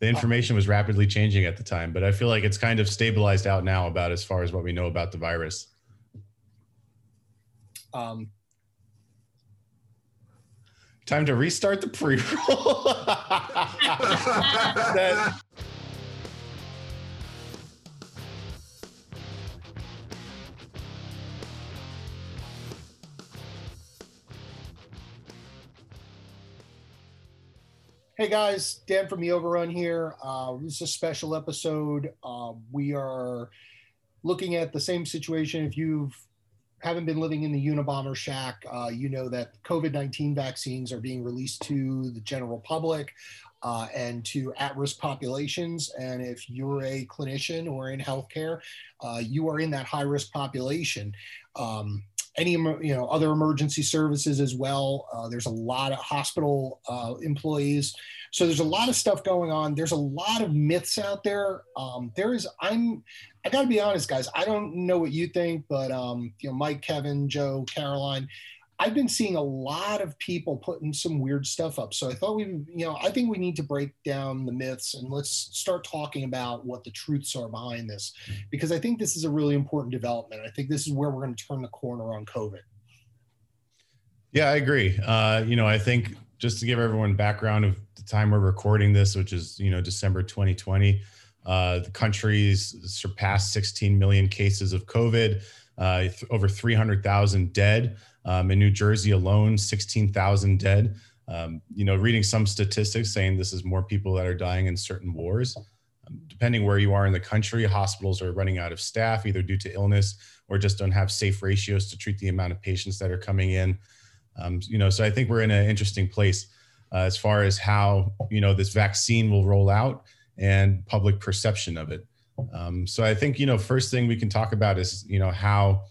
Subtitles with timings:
[0.00, 2.88] the information was rapidly changing at the time, but I feel like it's kind of
[2.88, 5.68] stabilized out now about as far as what we know about the virus.
[7.92, 8.30] Um,
[11.10, 12.84] Time to restart the pre-roll.
[14.94, 15.40] that,
[28.20, 30.14] Hey guys, Dan from the Overrun here.
[30.22, 32.12] Uh, this is a special episode.
[32.22, 33.48] Uh, we are
[34.24, 35.64] looking at the same situation.
[35.64, 36.10] If you
[36.80, 41.00] haven't been living in the Unabomber shack, uh, you know that COVID 19 vaccines are
[41.00, 43.14] being released to the general public
[43.62, 45.90] uh, and to at risk populations.
[45.98, 48.60] And if you're a clinician or in healthcare,
[49.00, 51.14] uh, you are in that high risk population.
[51.56, 52.02] Um,
[52.36, 55.08] any you know other emergency services as well.
[55.12, 57.94] Uh, there's a lot of hospital uh, employees,
[58.30, 59.74] so there's a lot of stuff going on.
[59.74, 61.62] There's a lot of myths out there.
[61.76, 62.46] Um, there is.
[62.60, 63.02] I'm.
[63.44, 64.28] I got to be honest, guys.
[64.34, 68.28] I don't know what you think, but um, you know, Mike, Kevin, Joe, Caroline.
[68.80, 71.92] I've been seeing a lot of people putting some weird stuff up.
[71.92, 74.94] So I thought we, you know, I think we need to break down the myths
[74.94, 78.14] and let's start talking about what the truths are behind this,
[78.50, 80.40] because I think this is a really important development.
[80.46, 82.60] I think this is where we're going to turn the corner on COVID.
[84.32, 84.98] Yeah, I agree.
[85.04, 88.94] Uh, you know, I think just to give everyone background of the time we're recording
[88.94, 91.02] this, which is you know December 2020,
[91.44, 95.42] uh, the country's surpassed 16 million cases of COVID,
[95.80, 97.96] uh, over 300,000 dead.
[98.26, 100.94] Um, in New Jersey alone, 16,000 dead.
[101.26, 104.76] Um, you know, reading some statistics saying this is more people that are dying in
[104.76, 105.56] certain wars.
[106.06, 109.40] Um, depending where you are in the country, hospitals are running out of staff either
[109.40, 110.16] due to illness
[110.48, 113.52] or just don't have safe ratios to treat the amount of patients that are coming
[113.52, 113.78] in.
[114.38, 116.46] Um, you know, so I think we're in an interesting place
[116.92, 120.04] uh, as far as how you know this vaccine will roll out
[120.36, 122.06] and public perception of it.
[122.52, 125.30] Um, so I think you know, first thing we can talk about is you know
[125.30, 125.82] how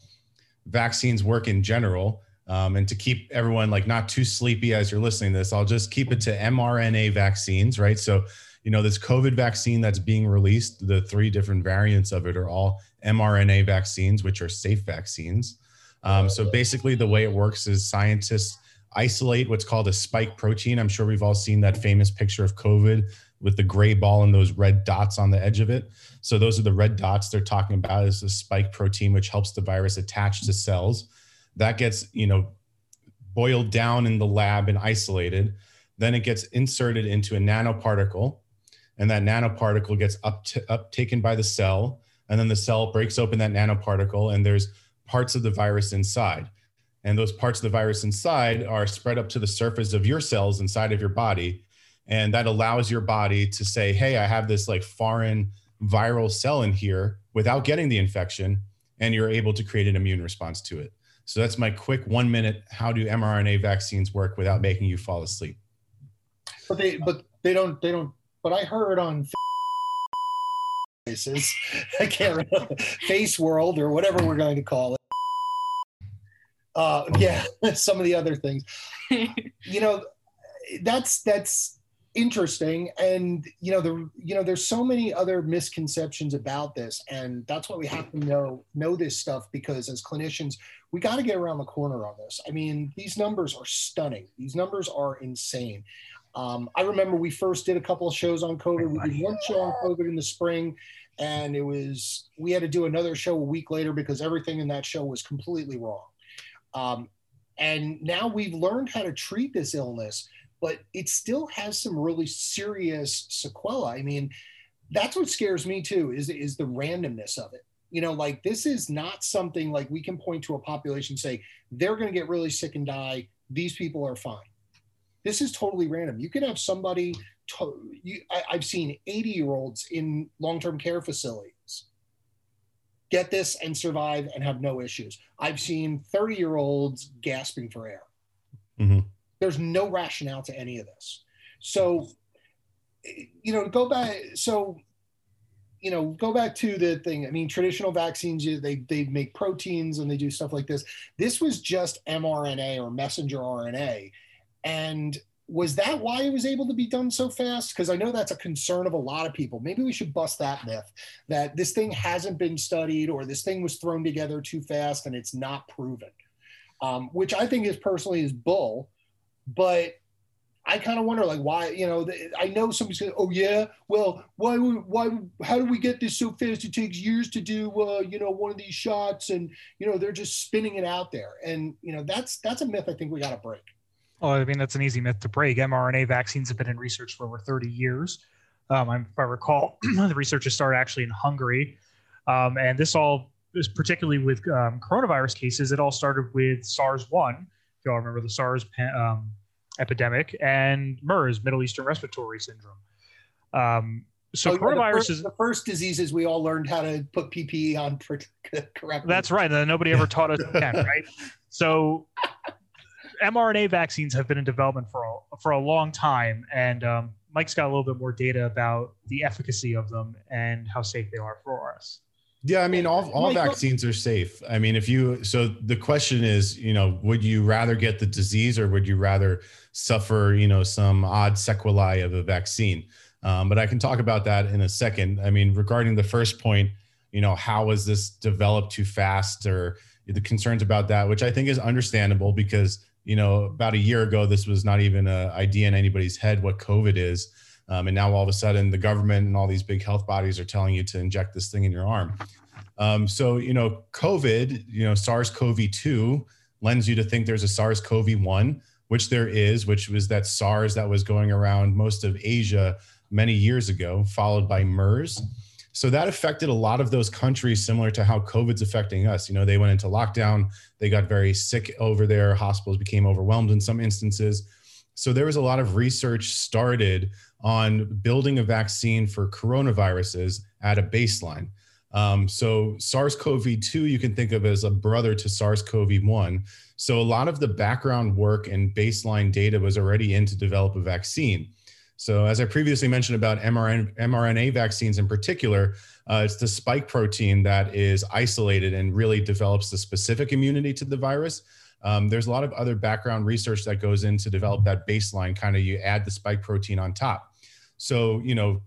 [0.66, 2.22] vaccines work in general.
[2.48, 5.66] Um, and to keep everyone like not too sleepy as you're listening to this, I'll
[5.66, 8.00] just keep it to mRNA vaccines, right?
[8.00, 8.26] So,
[8.64, 12.50] you know, this COVID vaccine that's being released, the three different variants of it are
[12.50, 15.60] all mRNA vaccines, which are safe vaccines.
[16.02, 18.58] Um, so basically, the way it works is scientists
[18.94, 20.80] isolate what's called a spike protein.
[20.80, 23.12] I'm sure we've all seen that famous picture of COVID
[23.42, 25.90] with the gray ball and those red dots on the edge of it.
[26.22, 29.52] So those are the red dots they're talking about is the spike protein, which helps
[29.54, 31.08] the virus attach to cells.
[31.56, 32.54] That gets, you know,
[33.34, 35.56] boiled down in the lab and isolated.
[35.98, 38.40] Then it gets inserted into a nanoparticle,
[38.98, 42.02] and that nanoparticle gets up to, uptaken by the cell.
[42.28, 44.68] And then the cell breaks open that nanoparticle, and there's
[45.08, 46.50] parts of the virus inside.
[47.04, 50.20] And those parts of the virus inside are spread up to the surface of your
[50.20, 51.64] cells inside of your body.
[52.08, 56.64] And that allows your body to say, hey, I have this like foreign viral cell
[56.64, 58.62] in here without getting the infection,
[59.00, 60.92] and you're able to create an immune response to it.
[61.26, 65.22] So that's my quick one minute how do mRNA vaccines work without making you fall
[65.22, 65.58] asleep.
[66.68, 69.28] But they but they don't they don't but I heard on
[71.06, 71.54] faces
[72.00, 75.00] I can't remember face world or whatever we're going to call it.
[76.76, 77.44] Uh yeah,
[77.76, 78.64] some of the other things.
[79.12, 80.04] you know,
[80.82, 81.79] that's that's
[82.16, 82.90] interesting.
[83.00, 87.78] And you know you know there's so many other misconceptions about this and that's why
[87.78, 90.56] we have to know know this stuff because as clinicians
[90.92, 92.40] we got to get around the corner on this.
[92.48, 94.28] I mean these numbers are stunning.
[94.38, 95.84] These numbers are insane.
[96.36, 98.90] Um, i remember we first did a couple of shows on covid.
[98.90, 100.76] We did one show on covid in the spring
[101.20, 104.68] and it was we had to do another show a week later because everything in
[104.70, 106.06] that show was completely wrong.
[106.74, 107.10] Um,
[107.58, 110.30] and now we've learned how to treat this illness
[110.62, 114.00] but it still has some really serious sequelae.
[114.00, 114.30] I mean,
[114.92, 117.66] that's what scares me too is is the randomness of it.
[117.92, 121.20] You know, like this is not something like we can point to a population and
[121.20, 123.28] say they're going to get really sick and die.
[123.50, 124.38] These people are fine.
[125.24, 126.20] This is totally random.
[126.20, 127.16] You can have somebody.
[127.58, 131.54] To, you, I, I've seen 80 year olds in long term care facilities
[133.10, 135.20] get this and survive and have no issues.
[135.40, 138.04] I've seen 30 year olds gasping for air.
[138.80, 139.00] Mm-hmm.
[139.40, 141.24] There's no rationale to any of this.
[141.60, 142.08] So,
[143.04, 144.16] you know, go back.
[144.36, 144.78] So,
[145.82, 147.26] you know, go back to the thing.
[147.26, 150.84] I mean, traditional vaccines, they they make proteins and they do stuff like this.
[151.18, 154.12] This was just mRNA or messenger RNA,
[154.64, 155.18] and
[155.50, 157.74] was that why it was able to be done so fast?
[157.74, 159.60] Because I know that's a concern of a lot of people.
[159.60, 160.92] Maybe we should bust that myth
[161.28, 165.16] that this thing hasn't been studied or this thing was thrown together too fast and
[165.16, 166.12] it's not proven,
[166.82, 168.90] um, which I think is personally is bull
[169.56, 169.94] but
[170.66, 172.08] I kind of wonder, like, why, you know,
[172.40, 175.10] I know somebody's going, oh, yeah, well, why, why,
[175.44, 176.64] how do we get this so fast?
[176.64, 179.50] It takes years to do, uh, you know, one of these shots and,
[179.80, 181.34] you know, they're just spinning it out there.
[181.44, 183.64] And, you know, that's, that's a myth I think we got to break.
[184.20, 185.58] Well, I mean, that's an easy myth to break.
[185.58, 188.20] mRNA vaccines have been in research for over 30 years.
[188.70, 191.78] Um, if I recall, the research started actually in Hungary.
[192.28, 193.32] Um, and this all
[193.76, 197.48] particularly with um, coronavirus cases, it all started with SARS 1.
[197.80, 198.66] If y'all remember the SARS
[198.96, 199.32] um,
[199.80, 202.76] epidemic and MERS, Middle Eastern Respiratory Syndrome.
[203.54, 204.06] Um,
[204.36, 207.32] so oh, coronavirus the first, is the first diseases we all learned how to put
[207.32, 207.98] PPE on
[208.76, 209.08] correctly.
[209.08, 209.50] That's right.
[209.50, 211.04] Nobody ever taught us that, right?
[211.50, 212.06] So
[213.24, 217.54] mRNA vaccines have been in development for a, for a long time, and um, Mike's
[217.54, 221.18] got a little bit more data about the efficacy of them and how safe they
[221.18, 222.02] are for us.
[222.44, 224.42] Yeah, I mean, all, all vaccines are safe.
[224.50, 228.06] I mean, if you, so the question is, you know, would you rather get the
[228.06, 229.42] disease or would you rather
[229.74, 232.86] suffer, you know, some odd sequelae of a vaccine?
[233.24, 235.20] Um, but I can talk about that in a second.
[235.20, 236.70] I mean, regarding the first point,
[237.12, 239.78] you know, how was this developed too fast or
[240.08, 244.04] the concerns about that, which I think is understandable because, you know, about a year
[244.04, 247.34] ago, this was not even an idea in anybody's head what COVID is.
[247.70, 250.40] Um, and now all of a sudden, the government and all these big health bodies
[250.40, 252.18] are telling you to inject this thing in your arm.
[252.80, 256.26] Um, so, you know, COVID, you know, SARS CoV 2
[256.62, 260.26] lends you to think there's a SARS CoV 1, which there is, which was that
[260.26, 262.78] SARS that was going around most of Asia
[263.12, 265.22] many years ago, followed by MERS.
[265.72, 269.30] So that affected a lot of those countries, similar to how COVID's affecting us.
[269.30, 273.52] You know, they went into lockdown, they got very sick over there, hospitals became overwhelmed
[273.52, 274.44] in some instances.
[274.96, 280.78] So there was a lot of research started on building a vaccine for coronaviruses at
[280.78, 281.48] a baseline.
[281.92, 286.44] Um, so SARS-CoV-2 you can think of as a brother to SARS-CoV-1.
[286.76, 290.76] So a lot of the background work and baseline data was already in to develop
[290.76, 291.50] a vaccine.
[291.98, 295.76] So as I previously mentioned about mRNA, mRNA vaccines in particular,
[296.08, 300.86] uh, it's the spike protein that is isolated and really develops the specific immunity to
[300.86, 301.42] the virus.
[301.84, 305.36] Um, there's a lot of other background research that goes in to develop that baseline.
[305.36, 307.29] Kind of you add the spike protein on top.
[307.80, 308.62] So, you know,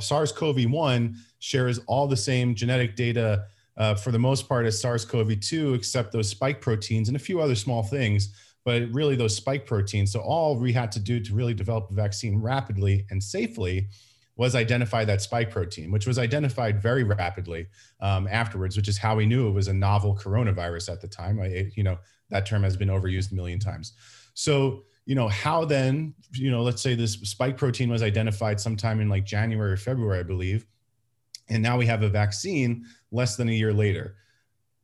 [0.00, 3.44] SARS CoV 1 shares all the same genetic data
[3.76, 7.20] uh, for the most part as SARS CoV 2, except those spike proteins and a
[7.20, 8.34] few other small things,
[8.64, 10.10] but really those spike proteins.
[10.10, 13.88] So, all we had to do to really develop a vaccine rapidly and safely
[14.36, 17.66] was identify that spike protein, which was identified very rapidly
[18.00, 21.38] um, afterwards, which is how we knew it was a novel coronavirus at the time.
[21.42, 21.98] I, you know,
[22.30, 23.92] that term has been overused a million times.
[24.32, 29.00] So, you know, how then, you know, let's say this spike protein was identified sometime
[29.00, 30.66] in like January or February, I believe.
[31.48, 34.14] And now we have a vaccine less than a year later.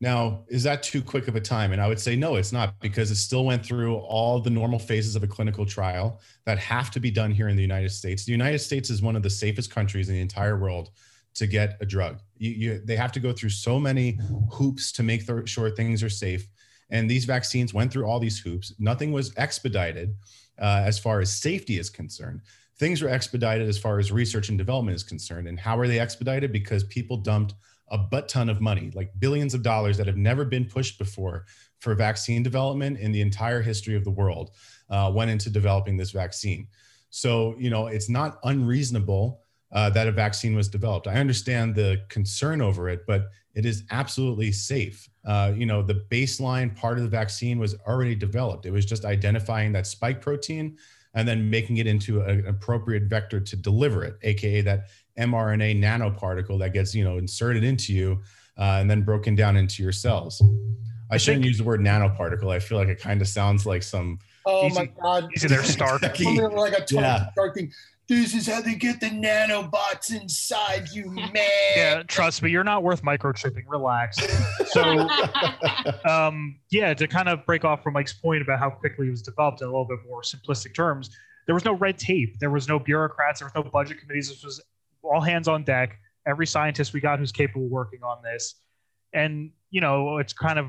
[0.00, 1.70] Now, is that too quick of a time?
[1.70, 4.80] And I would say no, it's not because it still went through all the normal
[4.80, 8.24] phases of a clinical trial that have to be done here in the United States.
[8.24, 10.90] The United States is one of the safest countries in the entire world
[11.34, 12.18] to get a drug.
[12.36, 14.18] You, you, they have to go through so many
[14.50, 16.48] hoops to make sure things are safe.
[16.90, 18.72] And these vaccines went through all these hoops.
[18.78, 20.14] Nothing was expedited
[20.58, 22.42] uh, as far as safety is concerned.
[22.78, 25.48] Things were expedited as far as research and development is concerned.
[25.48, 26.52] And how are they expedited?
[26.52, 27.54] Because people dumped
[27.90, 31.46] a butt ton of money, like billions of dollars that have never been pushed before
[31.78, 34.50] for vaccine development in the entire history of the world,
[34.90, 36.66] uh, went into developing this vaccine.
[37.10, 39.40] So, you know, it's not unreasonable
[39.72, 41.06] uh, that a vaccine was developed.
[41.06, 45.08] I understand the concern over it, but it is absolutely safe.
[45.26, 48.64] Uh, you know, the baseline part of the vaccine was already developed.
[48.64, 50.78] It was just identifying that spike protein
[51.14, 54.86] and then making it into an appropriate vector to deliver it, aka that
[55.18, 58.20] mRNA nanoparticle that gets you know inserted into you
[58.58, 60.40] uh, and then broken down into your cells.
[61.10, 62.50] I, I shouldn't use the word nanoparticle.
[62.50, 64.18] I feel like it kind of sounds like some.
[64.44, 65.28] Oh easy, my god!
[65.34, 66.02] Easy there, Stark.
[66.02, 67.30] like a yeah.
[67.32, 67.72] Stark thing
[68.08, 71.32] this is how they get the nanobots inside you, man.
[71.76, 73.64] Yeah, trust me, you're not worth microchipping.
[73.66, 74.18] Relax.
[74.66, 75.08] So,
[76.08, 79.22] um, yeah, to kind of break off from Mike's point about how quickly it was
[79.22, 81.10] developed in a little bit more simplistic terms,
[81.46, 82.38] there was no red tape.
[82.38, 83.40] There was no bureaucrats.
[83.40, 84.28] There was no budget committees.
[84.28, 84.62] This was
[85.02, 85.98] all hands on deck.
[86.26, 88.56] Every scientist we got who's capable of working on this.
[89.12, 90.66] And, you know, it's kind of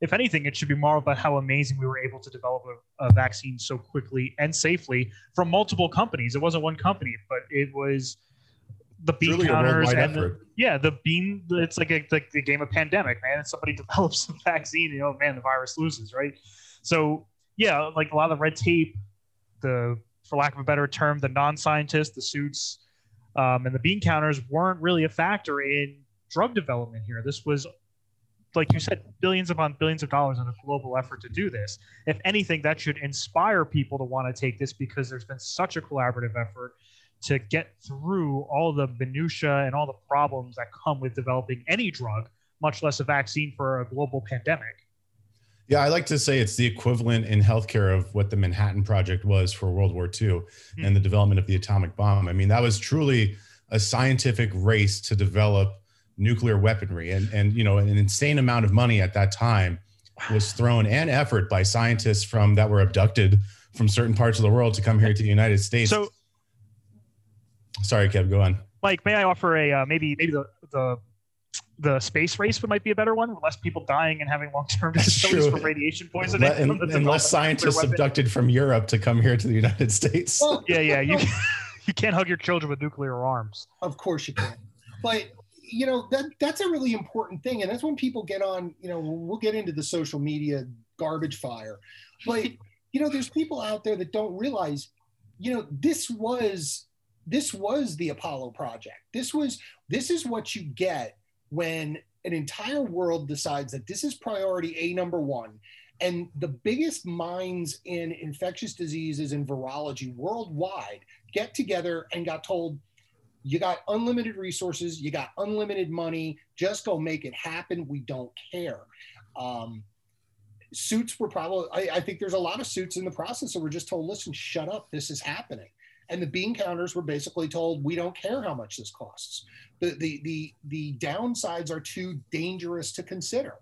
[0.00, 2.62] if anything, it should be more about how amazing we were able to develop
[2.98, 6.34] a, a, vaccine so quickly and safely from multiple companies.
[6.34, 8.16] It wasn't one company, but it was
[9.04, 11.42] the bean Truly counters and the, yeah, the bean.
[11.50, 13.40] It's like a, like the game of pandemic, man.
[13.40, 16.34] If somebody develops a vaccine, you know, man, the virus loses, right?
[16.82, 17.26] So
[17.56, 18.96] yeah, like a lot of red tape,
[19.60, 22.78] the for lack of a better term, the non-scientists, the suits,
[23.36, 25.96] um, and the bean counters weren't really a factor in
[26.30, 27.22] drug development here.
[27.24, 27.66] This was
[28.54, 31.78] like you said, billions upon billions of dollars in a global effort to do this.
[32.06, 35.76] If anything, that should inspire people to want to take this because there's been such
[35.76, 36.74] a collaborative effort
[37.22, 41.90] to get through all the minutia and all the problems that come with developing any
[41.90, 42.28] drug,
[42.60, 44.86] much less a vaccine for a global pandemic.
[45.68, 49.24] Yeah, I like to say it's the equivalent in healthcare of what the Manhattan Project
[49.24, 50.42] was for World War II mm.
[50.82, 52.26] and the development of the atomic bomb.
[52.26, 53.36] I mean, that was truly
[53.68, 55.80] a scientific race to develop
[56.20, 59.80] nuclear weaponry, and and you know, an insane amount of money at that time
[60.30, 63.40] was thrown and effort by scientists from that were abducted
[63.74, 65.90] from certain parts of the world to come here to the United States.
[65.90, 66.08] So,
[67.82, 68.58] sorry, Kev, go on.
[68.82, 70.98] Mike, may I offer a uh, maybe maybe the the
[71.78, 73.30] the space race would might be a better one.
[73.34, 76.50] with Less people dying and having long term disabilities from radiation poisoning.
[76.50, 80.40] And, and less scientists abducted from Europe to come here to the United States.
[80.40, 81.00] Well, yeah, yeah.
[81.00, 81.18] You
[81.86, 83.66] you can't hug your children with nuclear arms.
[83.80, 84.56] Of course you can.
[85.02, 85.30] But
[85.70, 88.74] you know that that's a really important thing, and that's when people get on.
[88.80, 90.66] You know, we'll get into the social media
[90.98, 91.78] garbage fire,
[92.26, 92.46] but
[92.92, 94.88] you know, there's people out there that don't realize.
[95.38, 96.86] You know, this was
[97.26, 98.98] this was the Apollo project.
[99.12, 101.16] This was this is what you get
[101.50, 105.58] when an entire world decides that this is priority A number one,
[106.00, 111.00] and the biggest minds in infectious diseases and virology worldwide
[111.32, 112.78] get together and got told,
[113.42, 117.88] you got unlimited resources, you got unlimited money, just go make it happen.
[117.88, 118.80] We don't care.
[119.36, 119.82] Um,
[120.72, 123.60] suits were probably, I, I think there's a lot of suits in the process that
[123.60, 125.68] were just told, listen, shut up, this is happening
[126.10, 129.46] and the bean counters were basically told we don't care how much this costs
[129.78, 133.54] the the the, the downsides are too dangerous to consider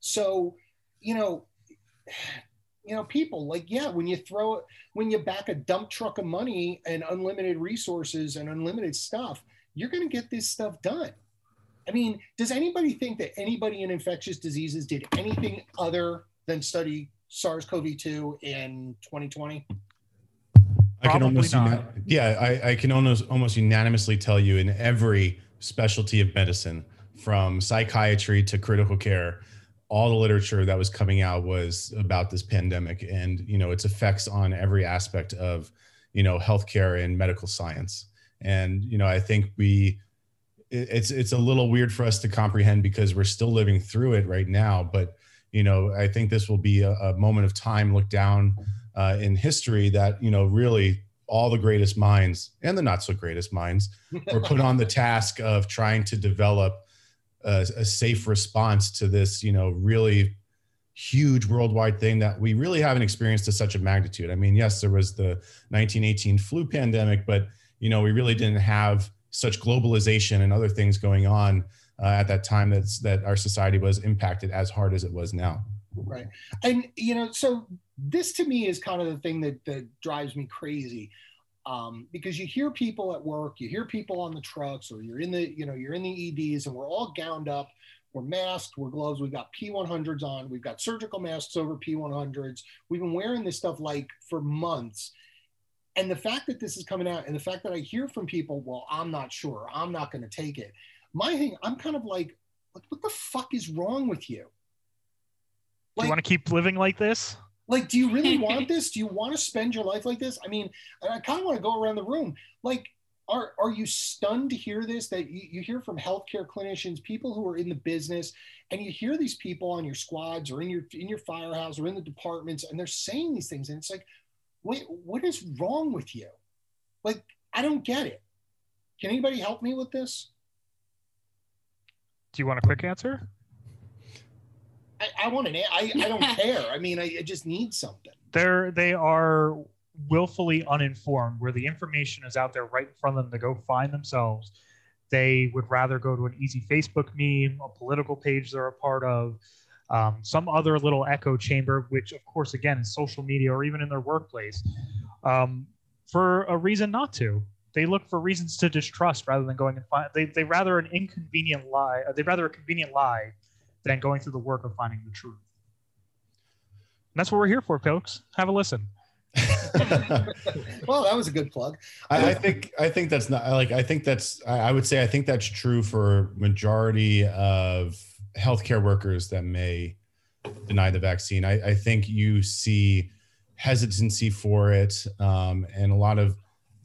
[0.00, 0.54] so
[1.00, 1.44] you know
[2.86, 4.62] you know people like yeah when you throw
[4.94, 9.42] when you back a dump truck of money and unlimited resources and unlimited stuff
[9.74, 11.10] you're going to get this stuff done.
[11.88, 17.10] I mean does anybody think that anybody in infectious diseases did anything other than study
[17.28, 19.66] SARS-CoV-2 in 2020
[21.02, 25.40] I can almost uni- yeah, I, I can almost almost unanimously tell you in every
[25.58, 26.84] specialty of medicine,
[27.16, 29.40] from psychiatry to critical care,
[29.88, 33.84] all the literature that was coming out was about this pandemic and you know its
[33.84, 35.70] effects on every aspect of
[36.12, 38.06] you know healthcare and medical science.
[38.40, 40.00] And you know, I think we
[40.70, 44.26] it's it's a little weird for us to comprehend because we're still living through it
[44.26, 44.82] right now.
[44.82, 45.14] But
[45.52, 48.56] you know, I think this will be a, a moment of time looked down
[48.94, 53.12] uh, in history that you know really all the greatest minds and the not so
[53.12, 53.90] greatest minds
[54.32, 56.85] were put on the task of trying to develop
[57.46, 60.36] a, a, safe response to this you know really
[60.94, 64.30] huge worldwide thing that we really haven't experienced to such a magnitude.
[64.30, 67.48] I mean yes there was the 1918 flu pandemic but
[67.78, 71.64] you know we really didn't have such globalization and other things going on
[72.02, 75.32] uh, at that time that's that our society was impacted as hard as it was
[75.32, 75.64] now.
[75.94, 76.26] Right.
[76.62, 77.66] And you know so
[77.98, 81.10] this to me is kind of the thing that, that drives me crazy
[81.66, 85.20] um, because you hear people at work you hear people on the trucks or you're
[85.20, 87.68] in the you know you're in the eds and we're all gowned up.
[88.12, 93.02] We're masked we're gloves we've got p100s on we've got surgical masks over p100s we've
[93.02, 95.12] been wearing this stuff like for months.
[95.96, 98.24] And the fact that this is coming out and the fact that i hear from
[98.24, 100.72] people well i'm not sure i'm not going to take it.
[101.12, 102.36] My thing i'm kind of like
[102.88, 104.46] what the fuck is wrong with you?
[105.96, 107.36] Like, Do you want to keep living like this?
[107.68, 108.90] Like, do you really want this?
[108.90, 110.38] Do you want to spend your life like this?
[110.44, 110.70] I mean,
[111.02, 112.34] I kind of want to go around the room.
[112.62, 112.88] Like,
[113.28, 115.08] are are you stunned to hear this?
[115.08, 118.32] That you, you hear from healthcare clinicians, people who are in the business,
[118.70, 121.88] and you hear these people on your squads or in your in your firehouse or
[121.88, 124.06] in the departments, and they're saying these things, and it's like,
[124.62, 126.28] wait, what is wrong with you?
[127.02, 128.22] Like, I don't get it.
[129.00, 130.30] Can anybody help me with this?
[132.32, 133.28] Do you want a quick answer?
[135.00, 135.56] I, I want an.
[135.56, 136.66] I I don't care.
[136.70, 138.12] I mean, I, I just need something.
[138.32, 139.56] They're they are
[140.08, 143.54] willfully uninformed, where the information is out there right in front of them to go
[143.66, 144.52] find themselves.
[145.10, 149.04] They would rather go to an easy Facebook meme, a political page they're a part
[149.04, 149.38] of,
[149.88, 153.80] um, some other little echo chamber, which of course again is social media or even
[153.80, 154.62] in their workplace,
[155.22, 155.66] um,
[156.10, 157.42] for a reason not to.
[157.74, 160.08] They look for reasons to distrust rather than going and find.
[160.14, 162.02] They they rather an inconvenient lie.
[162.14, 163.32] They rather a convenient lie
[163.86, 165.36] than going through the work of finding the truth.
[167.14, 168.22] And that's what we're here for, folks.
[168.36, 168.86] Have a listen.
[170.86, 171.76] well, that was a good plug.
[172.10, 175.06] I, I, think I think that's not like I think that's I would say I
[175.06, 177.96] think that's true for majority of
[178.38, 179.96] healthcare workers that may
[180.66, 181.44] deny the vaccine.
[181.44, 183.10] I, I think you see
[183.56, 186.36] hesitancy for it um, and a lot of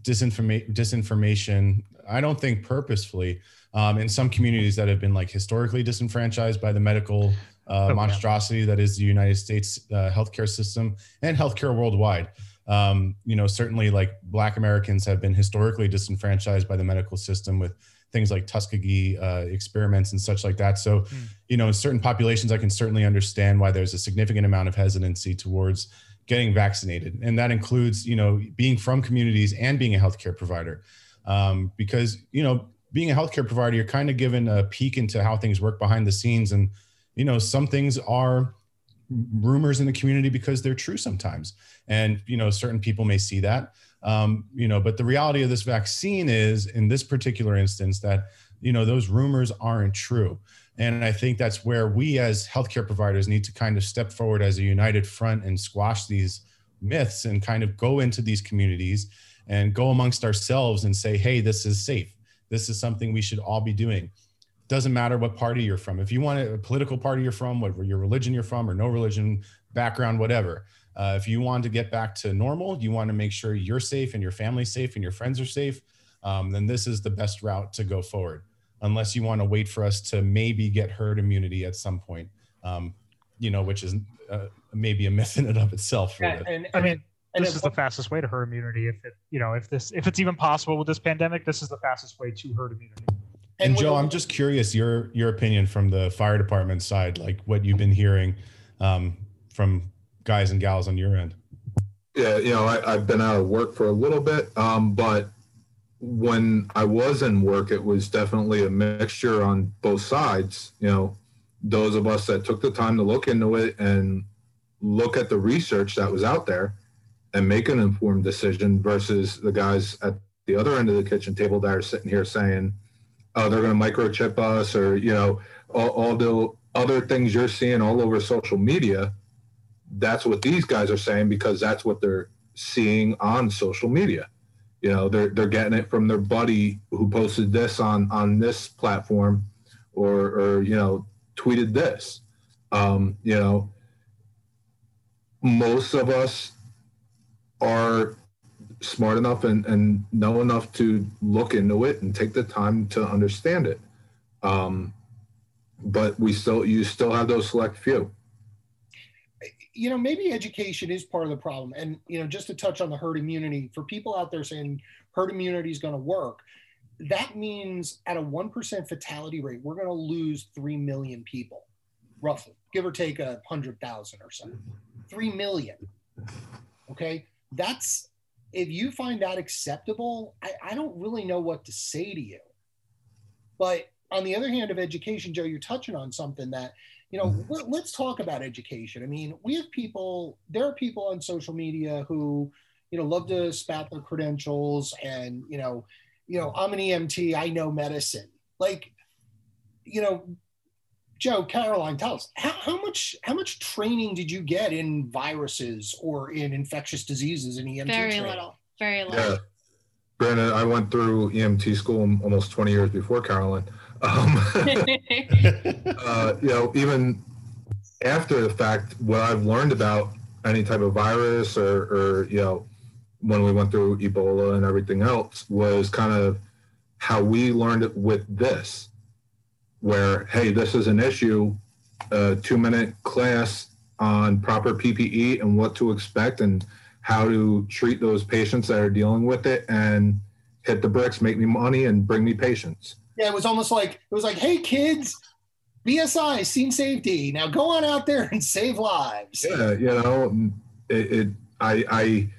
[0.04, 3.40] disinformation disinformation I don't think purposefully.
[3.74, 7.34] Um, in some communities that have been like historically disenfranchised by the medical
[7.68, 12.30] uh, oh, monstrosity that is the United States uh, healthcare system and healthcare worldwide.
[12.68, 17.60] Um, you know, certainly like Black Americans have been historically disenfranchised by the medical system
[17.60, 17.74] with
[18.12, 20.78] things like Tuskegee uh, experiments and such like that.
[20.78, 21.28] So, mm.
[21.48, 24.76] you know, in certain populations, I can certainly understand why there's a significant amount of
[24.76, 25.88] hesitancy towards
[26.28, 30.84] getting vaccinated, and that includes, you know, being from communities and being a healthcare provider,
[31.26, 35.24] um, because you know, being a healthcare provider, you're kind of given a peek into
[35.24, 36.70] how things work behind the scenes, and
[37.16, 38.54] you know, some things are
[39.10, 41.54] rumors in the community because they're true sometimes,
[41.88, 45.50] and you know, certain people may see that um, you know, but the reality of
[45.50, 48.26] this vaccine is, in this particular instance, that
[48.60, 50.40] you know those rumors aren't true.
[50.78, 54.42] And I think that's where we as healthcare providers need to kind of step forward
[54.42, 56.42] as a united front and squash these
[56.82, 59.08] myths and kind of go into these communities
[59.48, 62.16] and go amongst ourselves and say, hey, this is safe.
[62.52, 64.12] This is something we should all be doing.
[64.68, 66.00] Doesn't matter what party you're from.
[66.00, 68.88] If you want a political party you're from, what your religion you're from, or no
[68.88, 69.44] religion
[69.74, 70.66] background, whatever.
[70.96, 73.80] Uh, if you want to get back to normal, you want to make sure you're
[73.80, 75.82] safe and your family's safe and your friends are safe,
[76.24, 78.44] um, then this is the best route to go forward.
[78.82, 82.28] Unless you want to wait for us to maybe get herd immunity at some point,
[82.64, 82.94] um,
[83.40, 83.96] you know, which is
[84.30, 86.18] uh, maybe a myth in and of itself.
[86.20, 87.04] Yeah, and, and, I mean,
[87.34, 88.88] and this is the fastest way to herd immunity.
[88.88, 91.70] If it, you know, if this, if it's even possible with this pandemic, this is
[91.70, 93.04] the fastest way to herd immunity.
[93.60, 97.40] And, and Joe, I'm just curious your your opinion from the fire department side, like
[97.46, 98.36] what you've been hearing
[98.80, 99.18] um,
[99.54, 99.92] from
[100.24, 101.36] guys and gals on your end?
[102.16, 105.30] Yeah, you know, I, have been out of work for a little bit, um, but
[106.00, 110.74] when I was in work, it was definitely a mixture on both sides.
[110.80, 111.18] You know,
[111.64, 114.26] those of us that took the time to look into it and
[114.82, 116.74] look at the research that was out there
[117.34, 120.16] and make an informed decision versus the guys at
[120.48, 122.74] the other end of the kitchen table that are sitting here saying,
[123.36, 127.48] oh, they're going to microchip us or, you know, all, all the other things you're
[127.48, 129.14] seeing all over social media
[129.98, 134.28] that's what these guys are saying because that's what they're seeing on social media.
[134.82, 138.68] You know, they're they're getting it from their buddy who posted this on on this
[138.68, 139.46] platform,
[139.94, 142.22] or or you know tweeted this.
[142.72, 143.70] Um, you know,
[145.44, 146.54] most of us
[147.62, 148.16] are
[148.82, 153.06] smart enough and, and know enough to look into it and take the time to
[153.06, 153.80] understand it.
[154.44, 154.94] Um,
[155.84, 158.12] but we still you still have those select few
[159.74, 161.74] you know, maybe education is part of the problem.
[161.76, 164.82] And, you know, just to touch on the herd immunity, for people out there saying
[165.12, 166.40] herd immunity is going to work,
[167.00, 171.66] that means at a 1% fatality rate, we're going to lose 3 million people,
[172.22, 174.52] roughly, give or take a 100,000 or so.
[175.10, 175.78] 3 million.
[176.92, 177.26] Okay.
[177.52, 178.10] That's,
[178.54, 182.40] if you find that acceptable, I, I don't really know what to say to you.
[183.58, 186.74] But on the other hand of education, Joe, you're touching on something that
[187.12, 187.54] you know mm-hmm.
[187.72, 191.54] let, us talk about education i mean we have people there are people on social
[191.54, 192.52] media who
[192.90, 195.86] you know love to spout their credentials and you know
[196.28, 198.92] you know i'm an emt i know medicine like
[199.86, 200.24] you know
[201.22, 205.96] joe caroline tell us how, how much how much training did you get in viruses
[206.02, 208.28] or in infectious diseases in emt very training?
[208.28, 209.38] little very little yeah.
[210.22, 213.64] Granted, I went through EMT school almost 20 years before Caroline.
[214.04, 217.24] Um, uh, you know, even
[218.04, 222.66] after the fact, what I've learned about any type of virus or, or, you know,
[223.20, 226.40] when we went through Ebola and everything else was kind of
[226.98, 228.90] how we learned it with this,
[229.82, 231.56] where, hey, this is an issue,
[232.12, 233.68] a two minute class
[234.00, 236.66] on proper PPE and what to expect and
[237.02, 240.20] how to treat those patients that are dealing with it and
[240.64, 243.94] hit the bricks, make me money and bring me patients yeah, it was almost like
[243.94, 245.16] it was like, hey kids,
[245.86, 247.32] BSI scene safety.
[247.32, 249.46] Now go on out there and save lives.
[249.48, 250.52] Yeah, you know,
[250.90, 251.28] it, it
[251.60, 252.30] I I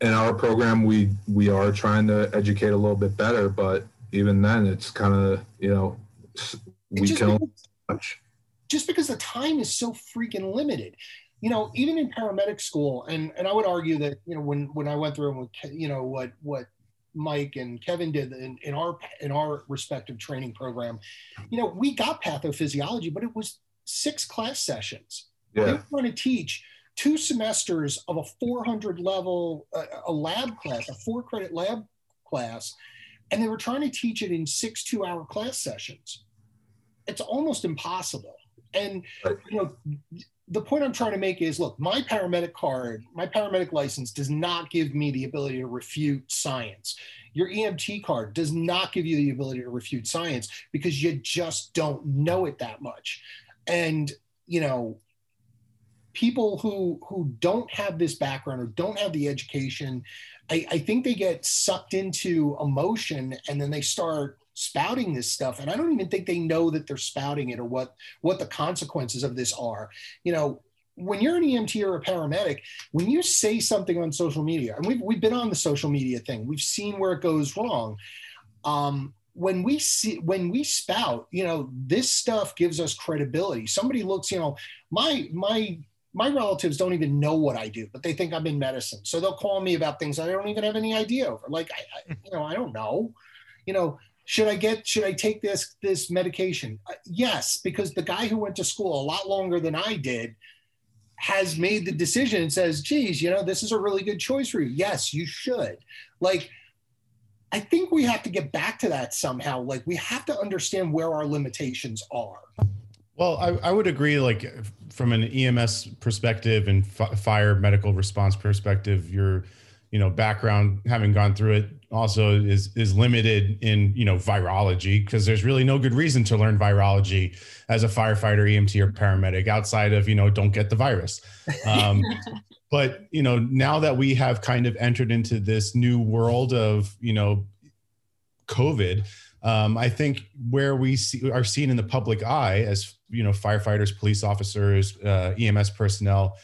[0.00, 4.42] in our program we we are trying to educate a little bit better, but even
[4.42, 5.96] then it's kind of you know
[6.90, 7.50] we can only
[7.90, 8.20] much.
[8.68, 10.96] Just because the time is so freaking limited
[11.42, 14.70] you know, even in paramedic school, and and I would argue that you know when
[14.74, 16.66] when I went through with you know what what
[17.14, 21.00] Mike and Kevin did in, in our in our respective training program,
[21.50, 25.26] you know, we got pathophysiology, but it was six class sessions.
[25.52, 25.64] Yeah.
[25.64, 30.88] They were going to teach two semesters of a 400 level uh, a lab class,
[30.88, 31.84] a four credit lab
[32.24, 32.72] class,
[33.32, 36.24] and they were trying to teach it in six two hour class sessions.
[37.08, 38.36] It's almost impossible.
[38.74, 39.02] And
[39.50, 39.76] you know,
[40.48, 44.30] the point I'm trying to make is look, my paramedic card, my paramedic license does
[44.30, 46.96] not give me the ability to refute science.
[47.34, 51.72] your EMT card does not give you the ability to refute science because you just
[51.72, 53.22] don't know it that much.
[53.66, 54.12] And,
[54.46, 54.98] you know,
[56.12, 60.02] people who who don't have this background or don't have the education,
[60.50, 65.60] I, I think they get sucked into emotion and then they start spouting this stuff
[65.60, 68.46] and i don't even think they know that they're spouting it or what what the
[68.46, 69.88] consequences of this are
[70.24, 70.60] you know
[70.96, 72.60] when you're an EMT or a paramedic,
[72.92, 76.18] when you say something on social media, and we've, we've been on the social media
[76.18, 77.96] thing, we've seen where it goes wrong.
[78.64, 83.66] Um, when we see when we spout, you know, this stuff gives us credibility.
[83.66, 84.56] Somebody looks, you know,
[84.90, 85.78] my my
[86.14, 89.00] my relatives don't even know what I do, but they think I'm in medicine.
[89.04, 91.46] So they'll call me about things I don't even have any idea over.
[91.48, 93.12] Like I, I you know, I don't know.
[93.66, 96.78] You know, should I get should I take this this medication?
[96.88, 100.34] Uh, yes, because the guy who went to school a lot longer than I did
[101.16, 104.48] has made the decision and says, geez, you know, this is a really good choice
[104.48, 104.68] for you.
[104.68, 105.78] Yes, you should.
[106.20, 106.50] Like,
[107.52, 109.60] I think we have to get back to that somehow.
[109.60, 112.40] Like, we have to understand where our limitations are.
[113.16, 114.18] Well, I, I would agree.
[114.18, 114.50] Like,
[114.90, 119.44] from an EMS perspective and f- fire medical response perspective, your,
[119.90, 125.04] you know, background having gone through it also is is limited in you know virology
[125.04, 127.36] because there's really no good reason to learn virology
[127.68, 131.20] as a firefighter emt or paramedic outside of you know don't get the virus
[131.66, 132.02] um,
[132.70, 136.96] but you know now that we have kind of entered into this new world of
[137.00, 137.46] you know
[138.48, 139.06] covid
[139.42, 143.30] um, i think where we see, are seen in the public eye as you know
[143.30, 146.36] firefighters police officers uh, ems personnel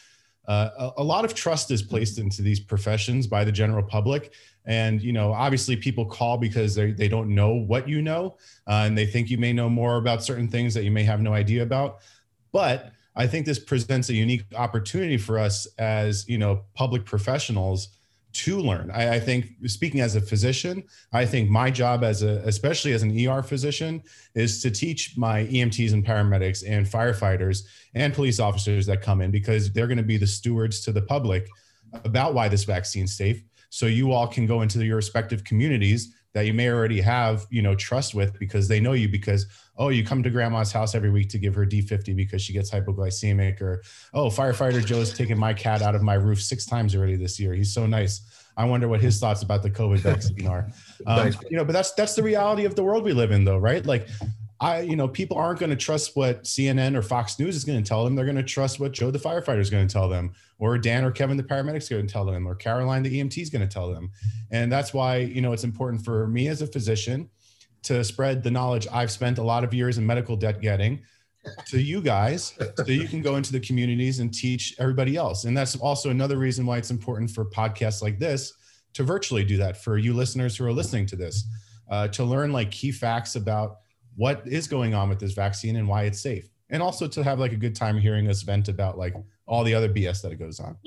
[0.49, 4.33] uh, a, a lot of trust is placed into these professions by the general public.
[4.65, 8.83] And you know obviously people call because they, they don't know what you know uh,
[8.85, 11.33] and they think you may know more about certain things that you may have no
[11.33, 11.99] idea about.
[12.51, 17.89] But i think this presents a unique opportunity for us as you know public professionals
[18.31, 18.91] to learn.
[18.91, 23.01] I, I, think speaking as a physician i think my job as a especially as
[23.01, 24.03] an er physician
[24.35, 27.63] is to teach my emts and paramedics and firefighters
[27.95, 31.01] and police officers that come in because they're going to be the stewards to the
[31.01, 31.47] public
[32.05, 33.43] about why this vaccine's safe.
[33.69, 37.61] So you all can go into your respective communities that you may already have you
[37.61, 39.45] know trust with because they know you because
[39.77, 42.71] oh you come to grandma's house every week to give her d50 because she gets
[42.71, 47.17] hypoglycemic or oh firefighter joe's taken my cat out of my roof six times already
[47.17, 47.53] this year.
[47.53, 48.21] He's so nice.
[48.55, 50.67] I wonder what his thoughts about the covid vaccine are.
[51.07, 53.57] Um, you know but that's that's the reality of the world we live in though
[53.57, 53.85] right?
[53.85, 54.07] Like
[54.61, 57.81] I, you know, people aren't going to trust what CNN or Fox News is going
[57.81, 58.15] to tell them.
[58.15, 61.05] They're going to trust what Joe the firefighter is going to tell them, or Dan
[61.05, 63.67] or Kevin the paramedic is going to tell them, or Caroline the EMT is going
[63.67, 64.11] to tell them.
[64.51, 67.29] And that's why, you know, it's important for me as a physician
[67.83, 71.01] to spread the knowledge I've spent a lot of years in medical debt getting
[71.67, 75.45] to you guys so you can go into the communities and teach everybody else.
[75.45, 78.53] And that's also another reason why it's important for podcasts like this
[78.93, 81.45] to virtually do that for you listeners who are listening to this,
[81.89, 83.77] uh, to learn like key facts about
[84.19, 87.39] what is going on with this vaccine and why it's safe and also to have
[87.39, 89.15] like a good time hearing us vent about like
[89.47, 90.75] all the other bs that it goes on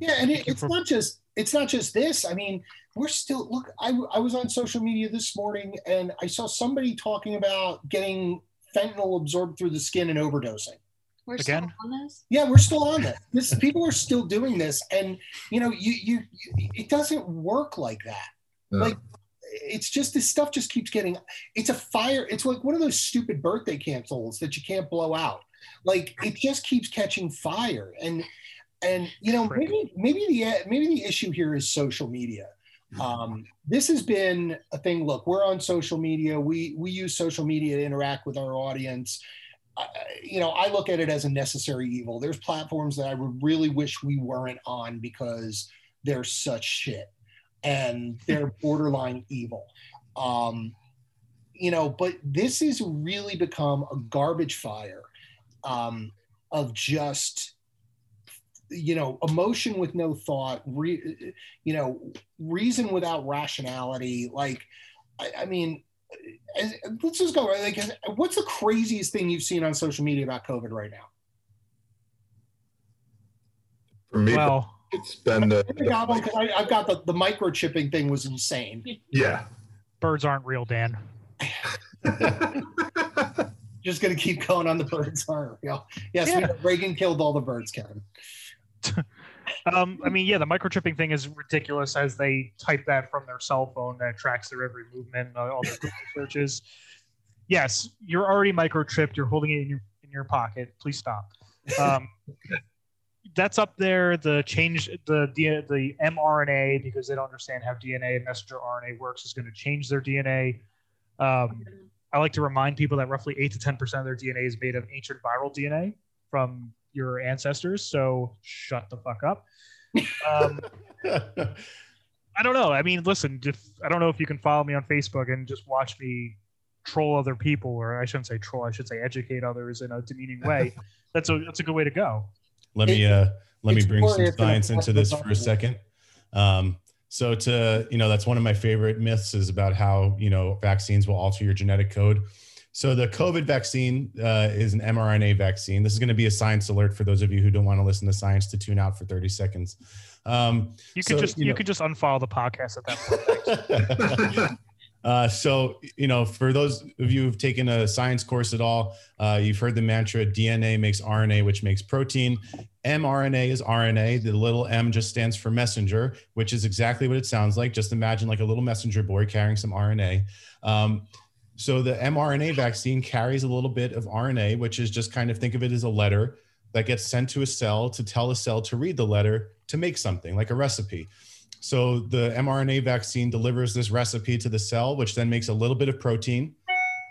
[0.00, 2.62] yeah and it, it's not just it's not just this i mean
[2.94, 6.94] we're still look I, I was on social media this morning and i saw somebody
[6.94, 8.40] talking about getting
[8.76, 10.78] fentanyl absorbed through the skin and overdosing
[11.26, 11.64] We're Again?
[11.64, 12.24] still on this?
[12.30, 15.18] yeah we're still on this this people are still doing this and
[15.50, 16.20] you know you you,
[16.58, 18.28] you it doesn't work like that
[18.70, 18.78] No.
[18.86, 18.98] like
[19.50, 21.16] it's just this stuff just keeps getting
[21.54, 25.14] it's a fire it's like one of those stupid birthday candles that you can't blow
[25.14, 25.42] out.
[25.84, 27.92] Like it just keeps catching fire.
[28.00, 28.24] And
[28.82, 32.48] and you know maybe maybe the maybe the issue here is social media.
[33.00, 35.04] Um, this has been a thing.
[35.04, 36.38] Look we're on social media.
[36.38, 39.22] We we use social media to interact with our audience.
[39.76, 39.86] I,
[40.24, 42.18] you know i look at it as a necessary evil.
[42.18, 45.70] There's platforms that i would really wish we weren't on because
[46.04, 47.12] they're such shit
[47.64, 49.66] and they're borderline evil.
[50.16, 50.74] Um,
[51.54, 55.02] you know, but this has really become a garbage fire
[55.64, 56.12] um,
[56.52, 57.54] of just,
[58.70, 64.30] you know, emotion with no thought, re, you know, reason without rationality.
[64.32, 64.62] Like,
[65.18, 65.82] I, I mean,
[66.56, 67.46] as, let's just go.
[67.46, 67.78] Like,
[68.16, 71.08] what's the craziest thing you've seen on social media about COVID right now?
[74.12, 77.12] For me, Well, it's been the, I got one 'cause I, I've got the, the
[77.12, 78.84] microchipping thing was insane.
[79.10, 79.44] yeah.
[80.00, 80.96] birds aren't real, Dan.
[83.84, 85.86] Just gonna keep going on the birds aren't real.
[86.12, 86.46] Yes, we Yeah.
[86.48, 88.02] know Reagan killed all the birds, Kevin.
[89.72, 93.40] Um, I mean, yeah, the microchipping thing is ridiculous as they type that from their
[93.40, 96.60] cell phone that tracks their every movement, uh, all their Google searches.
[97.48, 99.16] Yes, you're already microchipped.
[99.16, 100.74] You're holding it in your in your pocket.
[100.78, 101.30] Please stop.
[101.80, 102.08] Um,
[103.34, 104.16] that's up there.
[104.16, 108.98] The change the the the mRNA because they don't understand how DNA and messenger RNA
[108.98, 110.60] works is going to change their DNA.
[111.18, 111.64] Um,
[112.12, 114.56] I like to remind people that roughly eight to ten percent of their DNA is
[114.60, 115.94] made of ancient viral DNA
[116.30, 117.84] from your ancestors.
[117.84, 119.44] So shut the fuck up.
[120.28, 120.60] Um,
[121.04, 122.72] I don't know.
[122.72, 125.46] I mean, listen, if, I don't know if you can follow me on Facebook and
[125.46, 126.36] just watch me
[126.84, 130.00] troll other people, or I shouldn't say troll, I should say educate others in a
[130.02, 130.74] demeaning way.
[131.14, 132.24] that's a that's a good way to go.
[132.78, 133.26] Let me uh
[133.62, 135.78] let me bring some science into this for a second.
[136.32, 136.76] Um,
[137.08, 140.58] so to you know, that's one of my favorite myths is about how you know
[140.62, 142.22] vaccines will alter your genetic code.
[142.72, 145.82] So the COVID vaccine uh, is an mRNA vaccine.
[145.82, 147.80] This is going to be a science alert for those of you who don't want
[147.80, 149.76] to listen to science to tune out for 30 seconds.
[150.24, 154.38] Um, you could so, just you, you know, could just unfollow the podcast at that
[154.38, 154.58] point.
[155.04, 158.96] Uh, so, you know, for those of you who've taken a science course at all,
[159.18, 162.36] uh, you've heard the mantra DNA makes RNA, which makes protein.
[162.84, 164.22] mRNA is RNA.
[164.22, 167.72] The little m just stands for messenger, which is exactly what it sounds like.
[167.72, 170.24] Just imagine like a little messenger boy carrying some RNA.
[170.62, 171.06] Um,
[171.56, 175.38] so the mRNA vaccine carries a little bit of RNA, which is just kind of
[175.38, 176.38] think of it as a letter
[176.72, 179.76] that gets sent to a cell to tell a cell to read the letter to
[179.76, 181.08] make something like a recipe.
[181.60, 185.76] So the mRNA vaccine delivers this recipe to the cell, which then makes a little
[185.76, 186.54] bit of protein,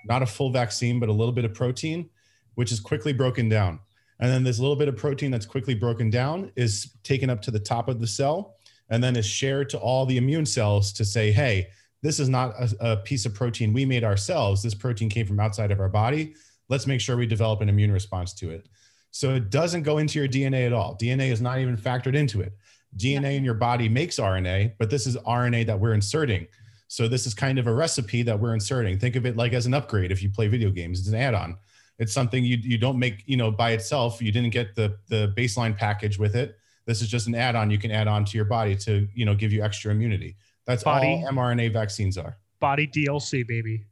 [0.05, 2.09] not a full vaccine, but a little bit of protein,
[2.55, 3.79] which is quickly broken down.
[4.19, 7.51] And then this little bit of protein that's quickly broken down is taken up to
[7.51, 8.55] the top of the cell
[8.89, 11.67] and then is shared to all the immune cells to say, hey,
[12.01, 14.63] this is not a, a piece of protein we made ourselves.
[14.63, 16.35] This protein came from outside of our body.
[16.69, 18.69] Let's make sure we develop an immune response to it.
[19.11, 20.95] So it doesn't go into your DNA at all.
[20.95, 22.53] DNA is not even factored into it.
[22.95, 26.47] DNA in your body makes RNA, but this is RNA that we're inserting.
[26.87, 28.97] So this is kind of a recipe that we're inserting.
[28.97, 30.99] Think of it like as an upgrade if you play video games.
[30.99, 31.57] It's an add-on.
[31.99, 34.21] It's something you you don't make, you know, by itself.
[34.21, 36.57] You didn't get the the baseline package with it.
[36.85, 39.35] This is just an add-on you can add on to your body to, you know,
[39.35, 40.37] give you extra immunity.
[40.65, 42.37] That's body, all mRNA vaccines are.
[42.59, 43.85] Body DLC, baby.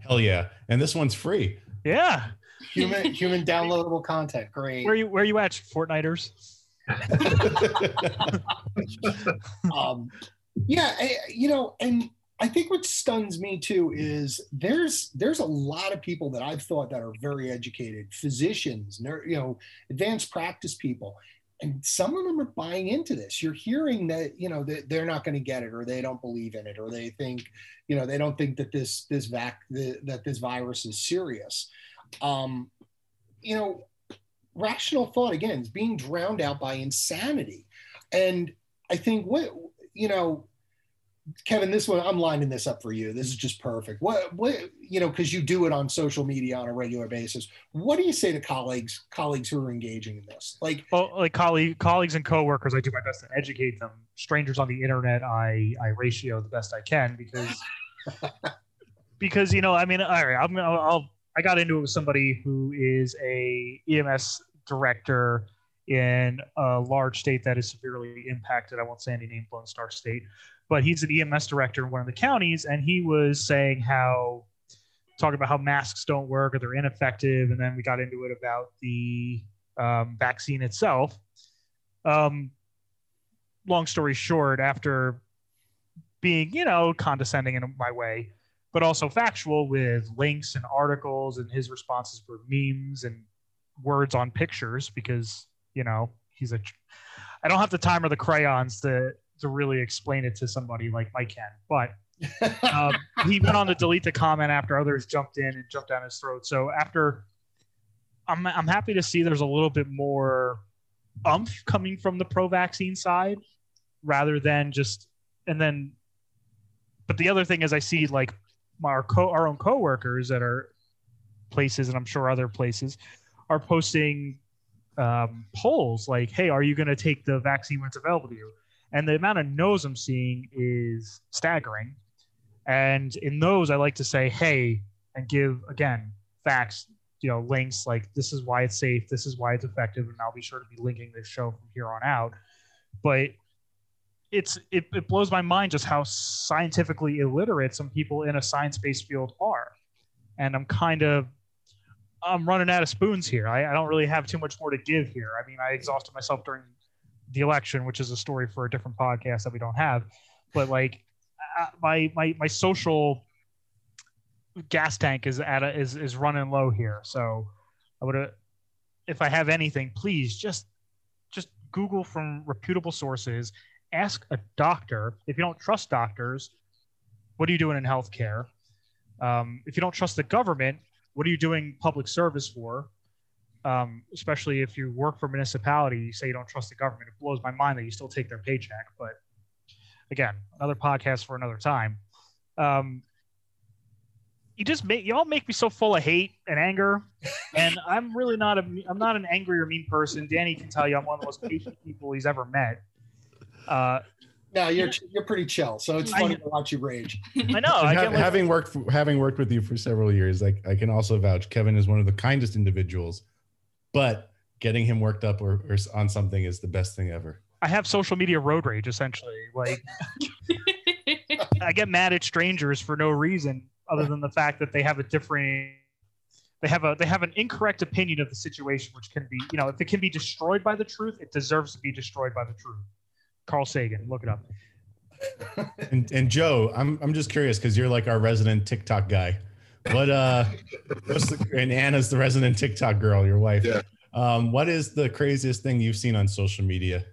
[0.00, 0.48] Hell yeah.
[0.68, 1.58] And this one's free.
[1.84, 2.28] Yeah.
[2.72, 4.52] Human human downloadable content.
[4.52, 4.84] Great.
[4.84, 6.57] Where you where you at, Fortniters?
[9.74, 10.08] um,
[10.66, 15.44] yeah, I, you know, and I think what stuns me too is there's there's a
[15.44, 19.58] lot of people that I've thought that are very educated, physicians, you know,
[19.90, 21.16] advanced practice people,
[21.62, 23.42] and some of them are buying into this.
[23.42, 26.20] You're hearing that you know that they're not going to get it, or they don't
[26.20, 27.44] believe in it, or they think,
[27.88, 31.68] you know, they don't think that this this vac the, that this virus is serious.
[32.22, 32.70] Um,
[33.42, 33.84] you know,
[34.58, 37.66] rational thought again is being drowned out by insanity.
[38.12, 38.52] And
[38.90, 39.52] I think what
[39.94, 40.46] you know,
[41.44, 43.12] Kevin, this one I'm lining this up for you.
[43.12, 44.00] This is just perfect.
[44.00, 47.48] What what you know, because you do it on social media on a regular basis.
[47.72, 50.56] What do you say to colleagues colleagues who are engaging in this?
[50.62, 53.90] Like well, like colleague colleagues and coworkers, I do my best to educate them.
[54.16, 57.60] Strangers on the internet, I I ratio the best I can because
[59.18, 62.40] because you know, I mean, all right, I'm I'll I got into it with somebody
[62.42, 65.46] who is a EMS director
[65.88, 68.78] in a large state that is severely impacted.
[68.78, 70.22] I won't say any name, Lone Star State,
[70.68, 74.44] but he's an EMS director in one of the counties, and he was saying how
[75.18, 78.36] talking about how masks don't work or they're ineffective, and then we got into it
[78.36, 79.42] about the
[79.76, 81.18] um, vaccine itself.
[82.04, 82.52] Um,
[83.66, 85.20] long story short, after
[86.20, 88.30] being you know condescending in my way,
[88.72, 93.22] but also factual with links and articles, and his responses were memes and
[93.82, 96.60] words on pictures because you know he's a
[97.42, 100.90] i don't have the time or the crayons to to really explain it to somebody
[100.90, 101.90] like mike can but
[102.72, 102.92] um,
[103.26, 106.18] he went on to delete the comment after others jumped in and jumped down his
[106.18, 106.44] throat.
[106.44, 107.22] So after
[108.28, 110.60] i'm, I'm happy to see there's a little bit more
[111.24, 113.38] umph coming from the pro vaccine side
[114.04, 115.08] rather than just
[115.46, 115.92] and then
[117.06, 118.32] but the other thing is i see like
[118.84, 120.72] our co our own coworkers that are
[121.50, 122.98] places and i'm sure other places
[123.50, 124.38] are posting
[124.96, 128.34] um, polls like, "Hey, are you going to take the vaccine when it's available to
[128.34, 128.52] you?"
[128.92, 131.94] And the amount of no's I'm seeing is staggering.
[132.66, 134.82] And in those, I like to say, "Hey,"
[135.14, 136.12] and give again
[136.44, 136.86] facts,
[137.20, 140.16] you know, links like this is why it's safe, this is why it's effective, and
[140.20, 142.32] I'll be sure to be linking this show from here on out.
[143.02, 143.30] But
[144.30, 149.06] it's it, it blows my mind just how scientifically illiterate some people in a science-based
[149.06, 149.72] field are
[150.38, 151.26] and i'm kind of
[152.22, 153.46] I'm running out of spoons here.
[153.46, 155.30] I, I, don't really have too much more to give here.
[155.42, 156.62] I mean, I exhausted myself during
[157.32, 160.04] the election, which is a story for a different podcast that we don't have.
[160.54, 161.00] But like,
[161.82, 163.24] my my my social
[164.68, 167.00] gas tank is at a, is is running low here.
[167.04, 167.46] So
[168.00, 168.32] I would,
[169.06, 170.66] if I have anything, please just
[171.30, 173.52] just Google from reputable sources.
[173.92, 175.14] Ask a doctor.
[175.26, 176.50] If you don't trust doctors,
[177.36, 178.46] what are you doing in healthcare?
[179.20, 180.78] Um, if you don't trust the government,
[181.18, 182.90] what are you doing public service for?
[183.64, 187.08] Um, especially if you work for a municipality, you say you don't trust the government.
[187.08, 188.86] It blows my mind that you still take their paycheck.
[188.96, 189.14] But
[190.12, 191.98] again, another podcast for another time.
[192.56, 193.02] Um,
[194.56, 197.02] you just make y'all make me so full of hate and anger,
[197.52, 200.28] and I'm really not a I'm not an angry or mean person.
[200.30, 202.82] Danny can tell you I'm one of the most patient people he's ever met.
[203.66, 204.00] Uh,
[204.54, 207.20] no, you're you're pretty chill, so it's funny I, to watch you rage.
[207.36, 207.72] I know.
[207.72, 210.90] I ha- having worked for, having worked with you for several years, like I can
[210.90, 211.50] also vouch.
[211.50, 213.22] Kevin is one of the kindest individuals,
[213.92, 217.40] but getting him worked up or, or on something is the best thing ever.
[217.60, 219.36] I have social media road rage essentially.
[219.54, 219.82] Like
[221.60, 224.98] I get mad at strangers for no reason other than the fact that they have
[224.98, 225.72] a different
[226.60, 229.58] they have a they have an incorrect opinion of the situation which can be you
[229.58, 232.44] know if it can be destroyed by the truth it deserves to be destroyed by
[232.44, 232.76] the truth
[233.48, 234.44] carl sagan look it up
[235.90, 239.36] and, and joe i'm, I'm just curious because you're like our resident tiktok guy
[239.90, 240.44] what uh
[241.06, 243.82] what's the, and anna's the resident tiktok girl your wife yeah.
[244.14, 247.04] um what is the craziest thing you've seen on social media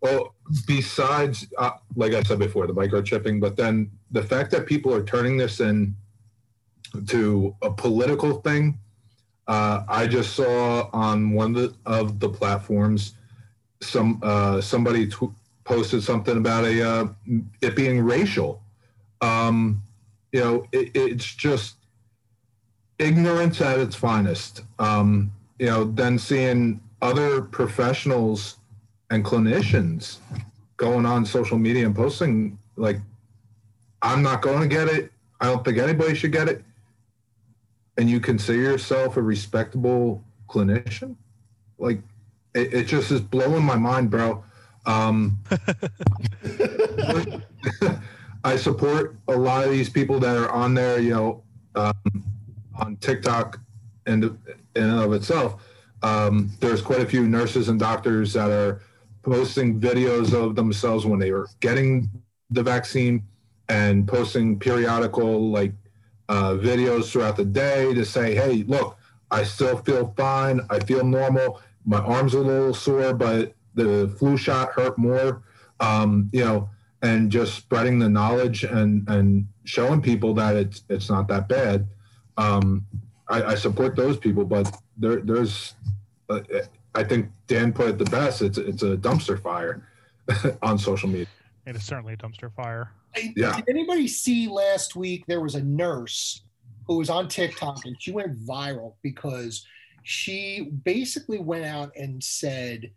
[0.00, 0.34] well,
[0.66, 5.02] besides, uh, like I said before, the microchipping, but then the fact that people are
[5.02, 5.96] turning this in
[7.06, 8.78] to a political thing.
[9.46, 13.14] Uh, I just saw on one of the, of the platforms
[13.82, 15.28] some uh, somebody t-
[15.64, 17.08] posted something about a uh,
[17.60, 18.62] it being racial.
[19.20, 19.82] Um,
[20.32, 21.76] you know, it, it's just
[22.98, 24.62] ignorance at its finest.
[24.78, 28.56] Um, you know, then seeing other professionals
[29.10, 30.18] and clinicians
[30.76, 32.98] going on social media and posting like
[34.02, 36.64] i'm not going to get it i don't think anybody should get it
[37.96, 41.14] and you consider yourself a respectable clinician
[41.78, 42.00] like
[42.54, 44.42] it, it just is blowing my mind bro
[44.86, 45.38] um,
[48.44, 51.42] i support a lot of these people that are on there you know
[51.74, 51.94] um,
[52.78, 53.58] on tiktok
[54.06, 54.38] and in
[54.74, 55.62] and of itself
[56.02, 58.82] um, there's quite a few nurses and doctors that are
[59.22, 62.10] posting videos of themselves when they were getting
[62.50, 63.22] the vaccine
[63.68, 65.72] and posting periodical like
[66.28, 68.98] uh, videos throughout the day to say, hey, look,
[69.30, 70.60] I still feel fine.
[70.70, 71.60] I feel normal.
[71.84, 75.42] My arm's are a little sore, but the flu shot hurt more.
[75.80, 76.70] Um, you know,
[77.02, 81.86] and just spreading the knowledge and and showing people that it's it's not that bad.
[82.36, 82.86] Um,
[83.28, 85.74] I, I support those people, but there there's
[86.30, 86.40] uh,
[86.94, 88.42] I think Dan put it the best.
[88.42, 89.86] It's it's a dumpster fire
[90.62, 91.26] on social media.
[91.66, 92.90] It is certainly a dumpster fire.
[93.36, 93.56] Yeah.
[93.56, 95.24] Did anybody see last week?
[95.26, 96.42] There was a nurse
[96.86, 99.66] who was on TikTok and she went viral because
[100.02, 102.90] she basically went out and said,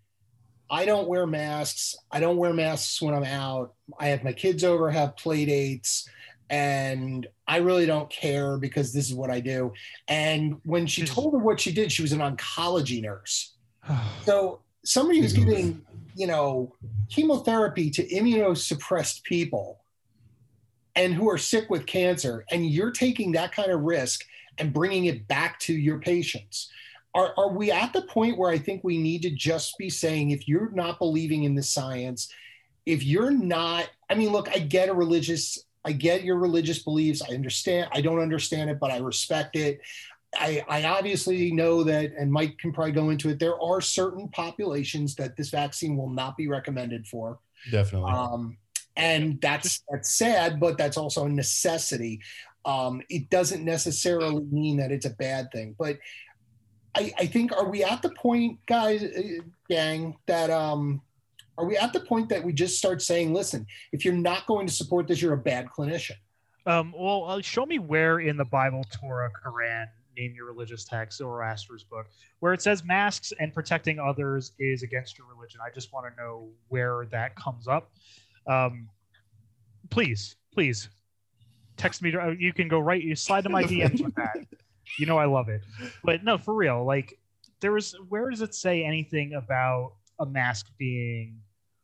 [0.70, 1.96] I don't wear masks.
[2.12, 3.74] I don't wear masks when I'm out.
[4.00, 6.10] I have my kids over, have play dates,
[6.50, 9.74] and I really don't care because this is what I do.
[10.08, 13.54] And when she told her what she did, she was an oncology nurse
[14.26, 15.82] so somebody who's giving,
[16.16, 16.74] you know,
[17.10, 19.82] chemotherapy to immunosuppressed people
[20.96, 24.26] and who are sick with cancer, and you're taking that kind of risk
[24.58, 26.72] and bringing it back to your patients.
[27.18, 30.30] Are, are we at the point where I think we need to just be saying,
[30.30, 32.32] if you're not believing in the science,
[32.86, 37.24] if you're not, I mean, look, I get a religious, I get your religious beliefs.
[37.28, 37.90] I understand.
[37.92, 39.82] I don't understand it, but I respect it.
[40.38, 43.40] I, I, obviously know that, and Mike can probably go into it.
[43.40, 47.40] There are certain populations that this vaccine will not be recommended for.
[47.72, 48.12] Definitely.
[48.12, 48.58] Um,
[48.96, 52.20] and that's that's sad, but that's also a necessity.
[52.66, 55.98] Um, it doesn't necessarily mean that it's a bad thing, but
[56.96, 59.22] I, I think are we at the point, guys, uh,
[59.70, 61.02] gang, that um,
[61.58, 64.68] are we at the point that we just start saying, listen, if you're not going
[64.68, 66.16] to support this, you're a bad clinician.
[66.66, 69.86] Um, well, uh, show me where in the Bible, Torah, Quran,
[70.18, 72.08] name your religious text, Zoroaster's book,
[72.40, 75.60] where it says masks and protecting others is against your religion.
[75.66, 77.92] I just want to know where that comes up.
[78.48, 78.90] Um,
[79.90, 80.90] please, please
[81.78, 82.14] text me.
[82.16, 83.02] Uh, you can go right.
[83.02, 84.36] You slide to my DMs with that.
[85.00, 85.62] You know I love it.
[86.04, 86.86] But no, for real.
[86.86, 87.18] Like
[87.60, 87.96] there was.
[88.10, 91.40] Where does it say anything about a mask being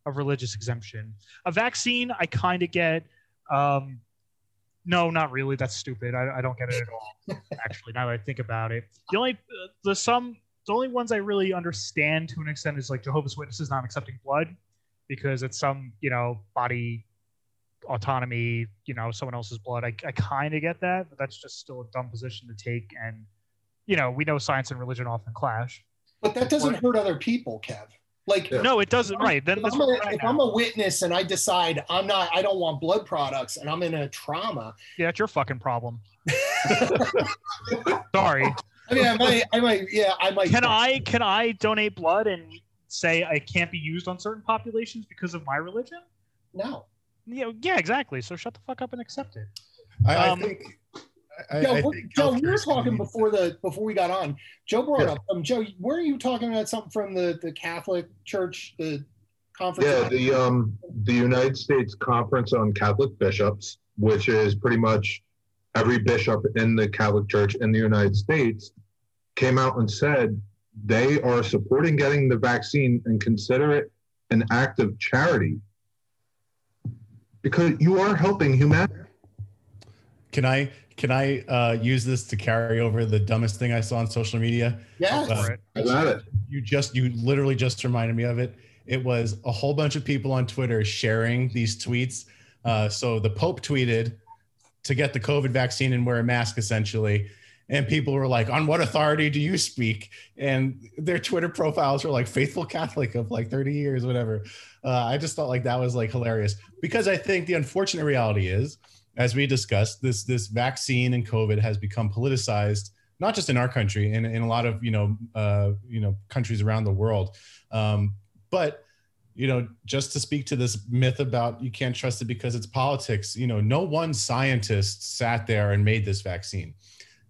[0.05, 1.13] a religious exemption?
[1.45, 3.05] A vaccine, I kind of get.
[3.51, 3.99] Um,
[4.85, 5.55] no, not really.
[5.55, 6.13] That's stupid.
[6.13, 7.41] I, I don't get it at all.
[7.63, 9.37] Actually, now that I think about it, the only
[9.83, 10.37] the some
[10.67, 14.19] the only ones I really understand to an extent is like Jehovah's Witnesses not accepting
[14.25, 14.55] blood
[15.07, 17.05] because it's some you know body
[17.85, 19.83] autonomy, you know, someone else's blood.
[19.83, 22.93] I, I kind of get that, but that's just still a dumb position to take.
[23.01, 23.25] And
[23.85, 25.83] you know, we know science and religion often clash.
[26.21, 27.87] But that doesn't hurt other people, Kev.
[28.25, 29.19] Like, No, it doesn't.
[29.19, 29.45] Right.
[29.45, 30.23] Then if, that's I'm a, we're if.
[30.23, 33.83] I'm a witness and I decide I'm not, I don't want blood products, and I'm
[33.83, 34.75] in a trauma.
[34.97, 35.99] Yeah, it's your fucking problem.
[38.15, 38.53] Sorry.
[38.89, 40.49] I mean, I might, I might, yeah, I might.
[40.49, 42.43] Can I can I donate blood and
[42.87, 45.99] say I can't be used on certain populations because of my religion?
[46.53, 46.85] No.
[47.25, 48.21] Yeah, yeah, exactly.
[48.21, 49.47] So shut the fuck up and accept it.
[50.05, 50.61] I, I Um, think.
[51.51, 54.35] I, Joe, I we're- think Joe, we were talking before the before we got on.
[54.67, 55.13] Joe brought Yeah.
[55.13, 55.19] up.
[55.31, 59.03] Um, Joe, were you talking about something from the the Catholic Church, the
[59.57, 59.89] conference?
[59.89, 65.23] Yeah, the um the United States Conference on Catholic Bishops, which is pretty much
[65.75, 68.71] every bishop in the Catholic Church in the United States,
[69.35, 70.39] came out and said
[70.85, 73.91] they are supporting getting the vaccine and consider it
[74.29, 75.59] an act of charity
[77.43, 78.95] because you are helping humanity.
[80.31, 83.97] Can I can I uh, use this to carry over the dumbest thing I saw
[83.97, 84.79] on social media?
[84.97, 85.27] yeah.
[85.29, 86.23] Uh, I got it.
[86.49, 88.55] You just you literally just reminded me of it.
[88.85, 92.25] It was a whole bunch of people on Twitter sharing these tweets.
[92.65, 94.15] Uh, so the Pope tweeted
[94.83, 97.29] to get the COVID vaccine and wear a mask, essentially.
[97.69, 102.11] And people were like, "On what authority do you speak?" And their Twitter profiles were
[102.11, 104.43] like "faithful Catholic of like 30 years, whatever."
[104.83, 108.47] Uh, I just thought like that was like hilarious because I think the unfortunate reality
[108.47, 108.77] is,
[109.17, 113.69] as we discussed, this this vaccine and COVID has become politicized, not just in our
[113.69, 117.37] country, in, in a lot of you know uh, you know countries around the world.
[117.71, 118.15] Um,
[118.49, 118.83] but
[119.35, 122.67] you know, just to speak to this myth about you can't trust it because it's
[122.67, 126.73] politics, you know, no one scientist sat there and made this vaccine.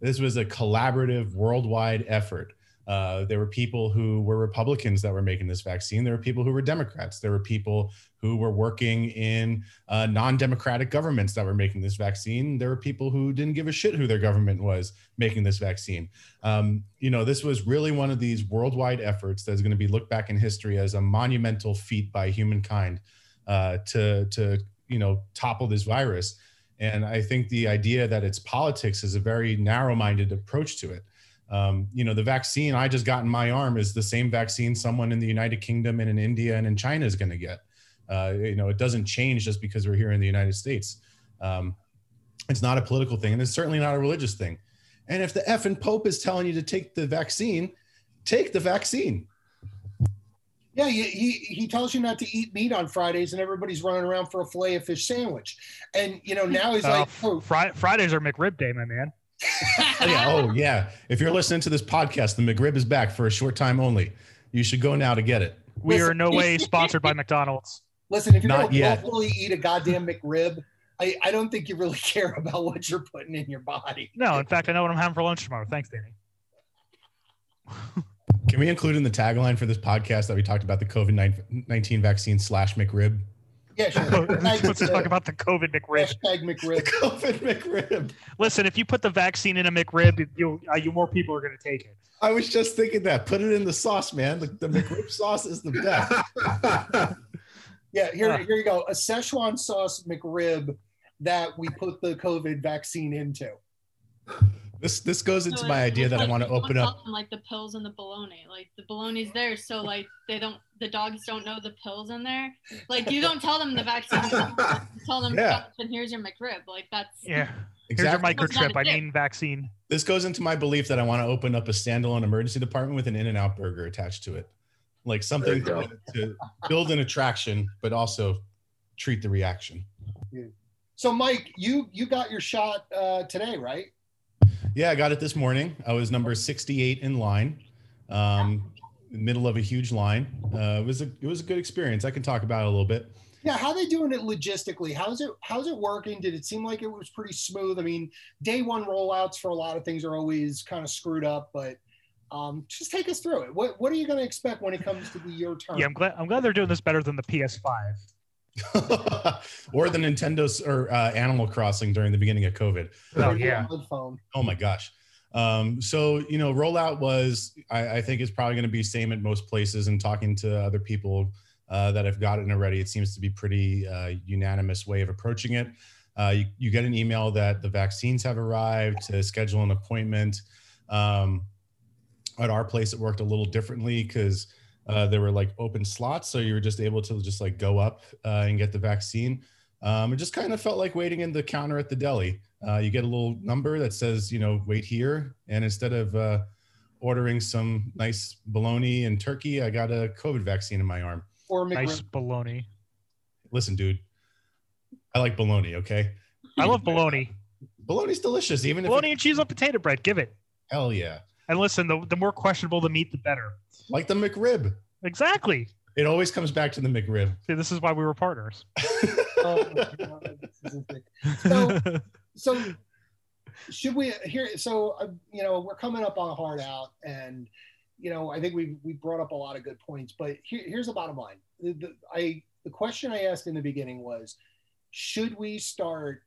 [0.02, 2.54] This was a collaborative worldwide effort.
[2.88, 6.04] Uh, there were people who were Republicans that were making this vaccine.
[6.04, 7.20] There were people who were Democrats.
[7.20, 12.58] There were people who were working in uh, non-democratic governments that were making this vaccine.
[12.58, 16.10] There were people who didn't give a shit who their government was making this vaccine.
[16.42, 19.88] Um, you know, this was really one of these worldwide efforts that's going to be
[19.88, 23.00] looked back in history as a monumental feat by humankind
[23.48, 26.36] uh, to to you know topple this virus.
[26.80, 31.04] And I think the idea that it's politics is a very narrow-minded approach to it.
[31.50, 34.74] Um, you know, the vaccine I just got in my arm is the same vaccine
[34.76, 37.60] someone in the United Kingdom and in India and in China is going to get.
[38.10, 40.98] Uh, you know, it doesn't change just because we're here in the United States.
[41.42, 41.76] Um,
[42.50, 44.58] it's not a political thing, and it's certainly not a religious thing.
[45.08, 47.74] And if the effing Pope is telling you to take the vaccine,
[48.26, 49.28] take the vaccine.
[50.76, 54.04] Yeah, he, he he tells you not to eat meat on Fridays, and everybody's running
[54.04, 55.56] around for a fillet of fish sandwich.
[55.94, 59.14] And you know now he's Uh, like, oh, Fri- Fridays are McRib Day, my man.
[59.80, 60.26] Oh, yeah.
[60.28, 60.90] Oh, yeah.
[61.10, 64.12] If you're listening to this podcast, the McRib is back for a short time only.
[64.52, 65.58] You should go now to get it.
[65.82, 67.82] We are Listen- in no way sponsored by McDonald's.
[68.10, 69.02] listen, if you're Not gonna yet.
[69.04, 70.64] willfully eat a goddamn McRib,
[71.02, 74.12] I, I don't think you really care about what you're putting in your body.
[74.16, 75.66] No, in fact, I know what I'm having for lunch tomorrow.
[75.70, 76.14] Thanks, Danny.
[78.50, 81.66] Can we include in the tagline for this podcast that we talked about the COVID
[81.68, 83.20] 19 vaccine slash McRib?
[83.76, 84.26] Yeah, sure.
[84.42, 86.14] Let's talk about the COVID McRib.
[86.24, 86.44] Hashtag
[86.76, 88.12] The COVID McRib.
[88.40, 91.42] Listen, if you put the vaccine in a McRib, you, uh, you more people are
[91.42, 91.96] going to take it.
[92.22, 93.26] I was just thinking that.
[93.26, 94.40] Put it in the sauce, man.
[94.40, 97.18] The, the McRib sauce is the best.
[97.92, 98.82] Yeah, here, here you go.
[98.90, 100.76] A Szechuan sauce McRib
[101.20, 103.52] that we put the COVID vaccine into.
[104.84, 107.04] This this goes into So my idea that I want to open up.
[107.06, 108.46] them, like the pills and the bologna.
[108.50, 110.58] Like the bologna's there, so like they don't.
[110.82, 112.54] The dogs don't know the pills in there.
[112.90, 114.20] Like you don't tell them the vaccine.
[115.06, 115.64] tell them, Yeah.
[115.80, 116.68] and here's your McRib.
[116.68, 117.48] Like that's Yeah.
[117.90, 118.36] Exactly.
[118.38, 118.78] Here's your That's not microchip.
[118.78, 118.94] I a dip.
[118.94, 119.70] mean, vaccine.
[119.88, 122.96] this goes into my belief that I want to open up a standalone emergency department
[122.98, 124.50] with an In and Out burger attached to it,
[125.06, 126.36] like something to, to
[126.68, 128.40] build an attraction, but also
[128.98, 129.86] treat the reaction.
[130.98, 133.86] So, Mike, you you got your shot uh, today, right?
[134.76, 135.76] Yeah, I got it this morning.
[135.86, 137.60] I was number 68 in line,
[138.10, 138.72] um,
[139.12, 140.28] middle of a huge line.
[140.54, 142.06] Uh, it was a it was a good experience.
[142.06, 143.12] I can talk about it a little bit.
[143.44, 144.94] Yeah, how they doing it logistically?
[144.94, 146.22] How's it how's it working?
[146.22, 147.78] Did it seem like it was pretty smooth?
[147.78, 148.10] I mean,
[148.42, 151.78] day one rollouts for a lot of things are always kind of screwed up, but
[152.32, 153.54] um, just take us through it.
[153.54, 155.78] What what are you going to expect when it comes to be your turn?
[155.78, 156.14] Yeah, I'm glad.
[156.18, 157.94] I'm glad they're doing this better than the PS5.
[159.74, 162.90] or the Nintendo's or uh, Animal Crossing during the beginning of COVID.
[163.16, 163.66] Oh yeah.
[164.36, 164.92] Oh my gosh.
[165.34, 169.12] Um, so you know, rollout was I, I think is probably going to be same
[169.12, 169.88] at most places.
[169.88, 171.32] And talking to other people
[171.70, 175.10] uh, that have gotten it already, it seems to be pretty uh, unanimous way of
[175.10, 175.68] approaching it.
[176.16, 180.42] Uh, you, you get an email that the vaccines have arrived to schedule an appointment.
[180.90, 181.42] Um,
[182.40, 184.48] at our place, it worked a little differently because
[184.88, 187.78] uh, there were like open slots, so you were just able to just like go
[187.78, 189.44] up uh, and get the vaccine.
[189.82, 192.40] Um, it just kind of felt like waiting in the counter at the deli.
[192.66, 196.16] Uh, you get a little number that says, you know, wait here, and instead of
[196.16, 196.40] uh,
[197.02, 201.24] ordering some nice bologna and turkey, I got a COVID vaccine in my arm.
[201.50, 202.12] Or Nice McRib.
[202.12, 202.68] bologna.
[203.52, 204.00] Listen, dude,
[205.14, 205.76] I like bologna.
[205.76, 206.12] Okay,
[206.58, 207.32] I love bologna.
[207.80, 210.02] bologna's delicious, even if Bologna and cheese on potato bread.
[210.04, 210.34] Give it.
[210.72, 211.20] hell yeah,
[211.50, 213.54] And listen, the, the more questionable the meat, the better.
[213.90, 214.74] like the McRib.
[215.04, 215.68] Exactly.
[215.96, 217.36] It always comes back to the McRib.
[217.46, 218.66] See, this is why we were partners.
[219.46, 219.62] Oh,
[219.98, 221.04] God, this isn't it.
[221.42, 222.00] So,
[222.36, 222.74] so
[223.70, 224.58] should we here?
[224.58, 227.48] So uh, you know, we're coming up on a hard out, and
[228.00, 230.14] you know, I think we we brought up a lot of good points.
[230.18, 231.38] But here, here's the bottom line.
[231.60, 234.38] The, the, I the question I asked in the beginning was,
[234.92, 236.24] should we start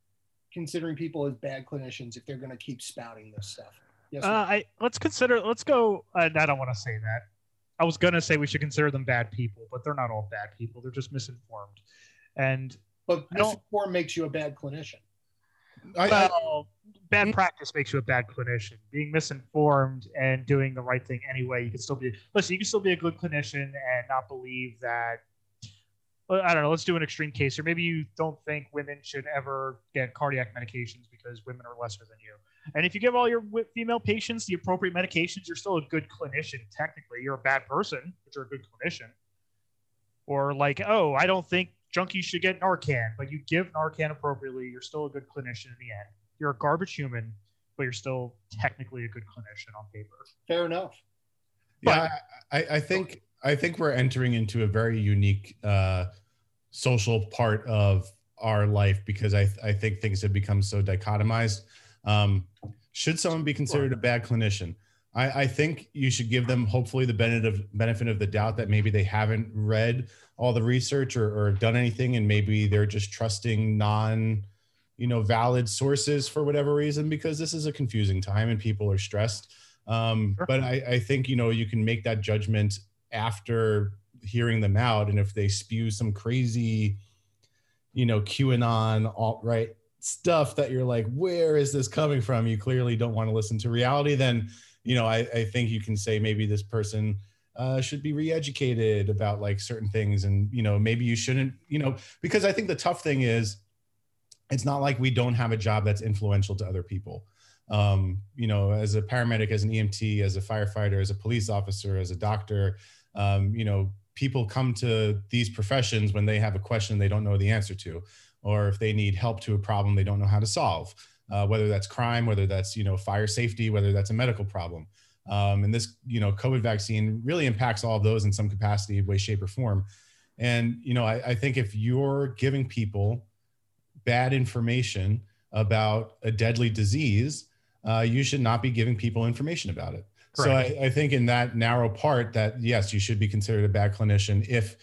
[0.52, 3.80] considering people as bad clinicians if they're going to keep spouting this stuff?
[4.10, 4.24] Yes.
[4.24, 4.28] Uh.
[4.28, 5.40] I let's consider.
[5.40, 6.04] Let's go.
[6.14, 7.22] Uh, I don't want to say that.
[7.78, 10.48] I was gonna say we should consider them bad people, but they're not all bad
[10.56, 10.80] people.
[10.80, 11.80] They're just misinformed.
[12.36, 12.76] And
[13.06, 15.00] but I don't- misinformed makes you a bad clinician.
[15.96, 16.68] I, I, well,
[17.10, 18.78] bad practice makes you a bad clinician.
[18.90, 22.12] Being misinformed and doing the right thing anyway, you can still be.
[22.34, 25.22] Listen, you can still be a good clinician and not believe that.
[26.28, 26.70] well, I don't know.
[26.70, 27.64] Let's do an extreme case here.
[27.64, 32.18] Maybe you don't think women should ever get cardiac medications because women are lesser than
[32.24, 32.34] you.
[32.74, 33.42] And if you give all your
[33.74, 36.60] female patients the appropriate medications, you're still a good clinician.
[36.76, 39.10] Technically, you're a bad person, but you're a good clinician.
[40.26, 44.68] Or like, oh, I don't think junkies should get Narcan, but you give Narcan appropriately,
[44.68, 46.08] you're still a good clinician in the end.
[46.38, 47.32] You're a garbage human,
[47.76, 50.16] but you're still technically a good clinician on paper.
[50.48, 51.00] Fair enough.
[51.82, 52.08] yeah,
[52.50, 56.06] I, I think I think we're entering into a very unique uh,
[56.70, 61.60] social part of our life because I I think things have become so dichotomized.
[62.06, 62.46] Um,
[62.92, 64.74] should someone be considered a bad clinician?
[65.14, 68.56] I, I think you should give them hopefully the benefit of benefit of the doubt
[68.58, 72.86] that maybe they haven't read all the research or, or done anything, and maybe they're
[72.86, 74.44] just trusting non,
[74.98, 78.90] you know, valid sources for whatever reason because this is a confusing time and people
[78.90, 79.52] are stressed.
[79.86, 80.46] Um, Sure.
[80.46, 82.80] But I, I think you know you can make that judgment
[83.12, 83.92] after
[84.22, 86.98] hearing them out, and if they spew some crazy,
[87.94, 89.74] you know, QAnon alt right
[90.06, 92.46] stuff that you're like, where is this coming from?
[92.46, 94.14] You clearly don't want to listen to reality.
[94.14, 94.48] Then
[94.84, 97.18] you know, I, I think you can say maybe this person
[97.56, 101.78] uh, should be re-educated about like certain things, and you know, maybe you shouldn't, you
[101.78, 103.56] know, because I think the tough thing is,
[104.50, 107.24] it's not like we don't have a job that's influential to other people
[107.68, 111.48] um, you know, as a paramedic, as an EMT, as a firefighter, as a police
[111.48, 112.76] officer, as a doctor,
[113.14, 117.24] um, you know, people come to these professions when they have a question they don't
[117.24, 118.02] know the answer to,
[118.42, 120.94] or if they need help to a problem they don't know how to solve,
[121.30, 124.86] uh, whether that's crime, whether that's, you know, fire safety, whether that's a medical problem.
[125.28, 129.00] Um, and this, you know, COVID vaccine really impacts all of those in some capacity,
[129.02, 129.84] way, shape, or form.
[130.38, 133.26] And, you know, I, I think if you're giving people
[134.04, 135.22] bad information
[135.52, 137.48] about a deadly disease,
[137.84, 140.06] uh, you should not be giving people information about it.
[140.34, 143.70] So I, I think in that narrow part that yes, you should be considered a
[143.70, 144.76] bad clinician if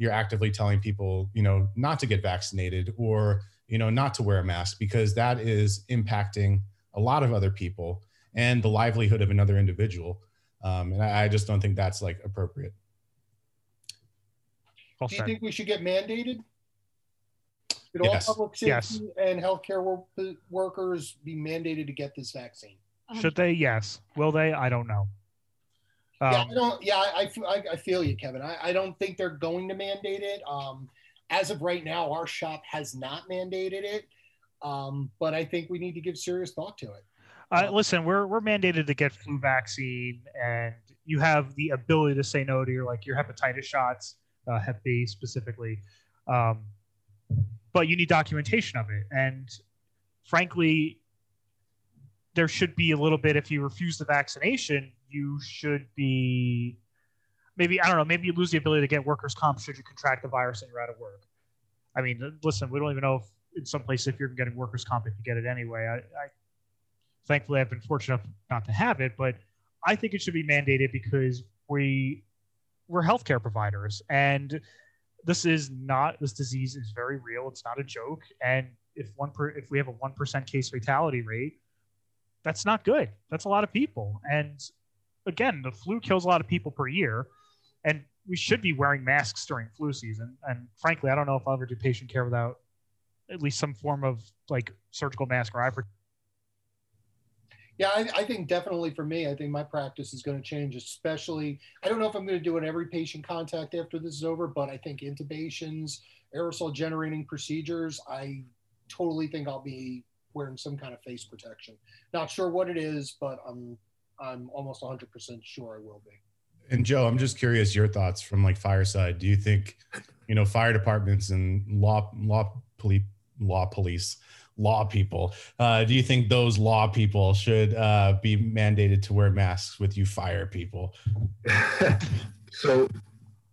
[0.00, 4.22] you're actively telling people, you know, not to get vaccinated or, you know, not to
[4.22, 6.62] wear a mask because that is impacting
[6.94, 8.02] a lot of other people
[8.34, 10.22] and the livelihood of another individual.
[10.64, 12.72] Um, and I, I just don't think that's like appropriate.
[14.98, 16.42] Well Do you think we should get mandated?
[17.92, 19.02] Should all public safety Yes.
[19.20, 20.06] and healthcare wor-
[20.48, 22.76] workers be mandated to get this vaccine?
[23.20, 23.50] Should they?
[23.50, 24.00] Yes.
[24.16, 24.54] Will they?
[24.54, 25.08] I don't know.
[26.20, 26.82] Yeah, Um, I don't.
[26.82, 28.42] Yeah, I, I, I feel you, Kevin.
[28.42, 30.42] I, I don't think they're going to mandate it.
[30.48, 30.88] Um,
[31.30, 34.06] as of right now, our shop has not mandated it,
[34.62, 37.04] um, but I think we need to give serious thought to it.
[37.52, 42.24] Uh, listen, we're we're mandated to get flu vaccine, and you have the ability to
[42.24, 44.16] say no to your like your hepatitis shots,
[44.46, 45.80] uh, Hep B specifically,
[46.28, 46.64] um,
[47.72, 49.04] but you need documentation of it.
[49.10, 49.48] And
[50.26, 51.00] frankly,
[52.34, 53.36] there should be a little bit.
[53.36, 56.78] If you refuse the vaccination, you should be
[57.56, 58.04] maybe I don't know.
[58.04, 60.70] Maybe you lose the ability to get workers' comp should you contract the virus and
[60.70, 61.22] you're out of work.
[61.96, 63.24] I mean, listen, we don't even know if
[63.56, 65.86] in some places if you're getting workers' comp if you get it anyway.
[65.86, 66.28] I, I
[67.26, 69.36] thankfully I've been fortunate enough not to have it, but
[69.86, 72.24] I think it should be mandated because we
[72.88, 74.60] we're healthcare providers and
[75.24, 77.48] this is not this disease is very real.
[77.48, 78.22] It's not a joke.
[78.42, 81.60] And if one per if we have a one percent case fatality rate,
[82.42, 83.10] that's not good.
[83.30, 84.20] That's a lot of people.
[84.30, 84.60] And
[85.26, 87.26] again, the flu kills a lot of people per year.
[87.84, 90.36] And we should be wearing masks during flu season.
[90.46, 92.58] And frankly, I don't know if I'll ever do patient care without
[93.30, 95.94] at least some form of like surgical mask or eye protection.
[97.78, 100.76] Yeah, I, I think definitely for me, I think my practice is going to change,
[100.76, 101.58] especially.
[101.82, 104.24] I don't know if I'm going to do it every patient contact after this is
[104.24, 106.00] over, but I think intubations,
[106.36, 108.42] aerosol generating procedures, I
[108.90, 110.04] totally think I'll be
[110.34, 111.74] wearing some kind of face protection.
[112.12, 113.78] Not sure what it is, but I'm
[114.20, 116.12] I'm almost 100% sure I will be.
[116.70, 119.18] And Joe, I'm just curious your thoughts from like fireside.
[119.18, 119.76] Do you think,
[120.28, 123.02] you know, fire departments and law law police
[123.40, 124.18] law police
[124.56, 129.30] law people, uh, do you think those law people should uh, be mandated to wear
[129.30, 130.94] masks with you fire people?
[132.52, 132.86] so,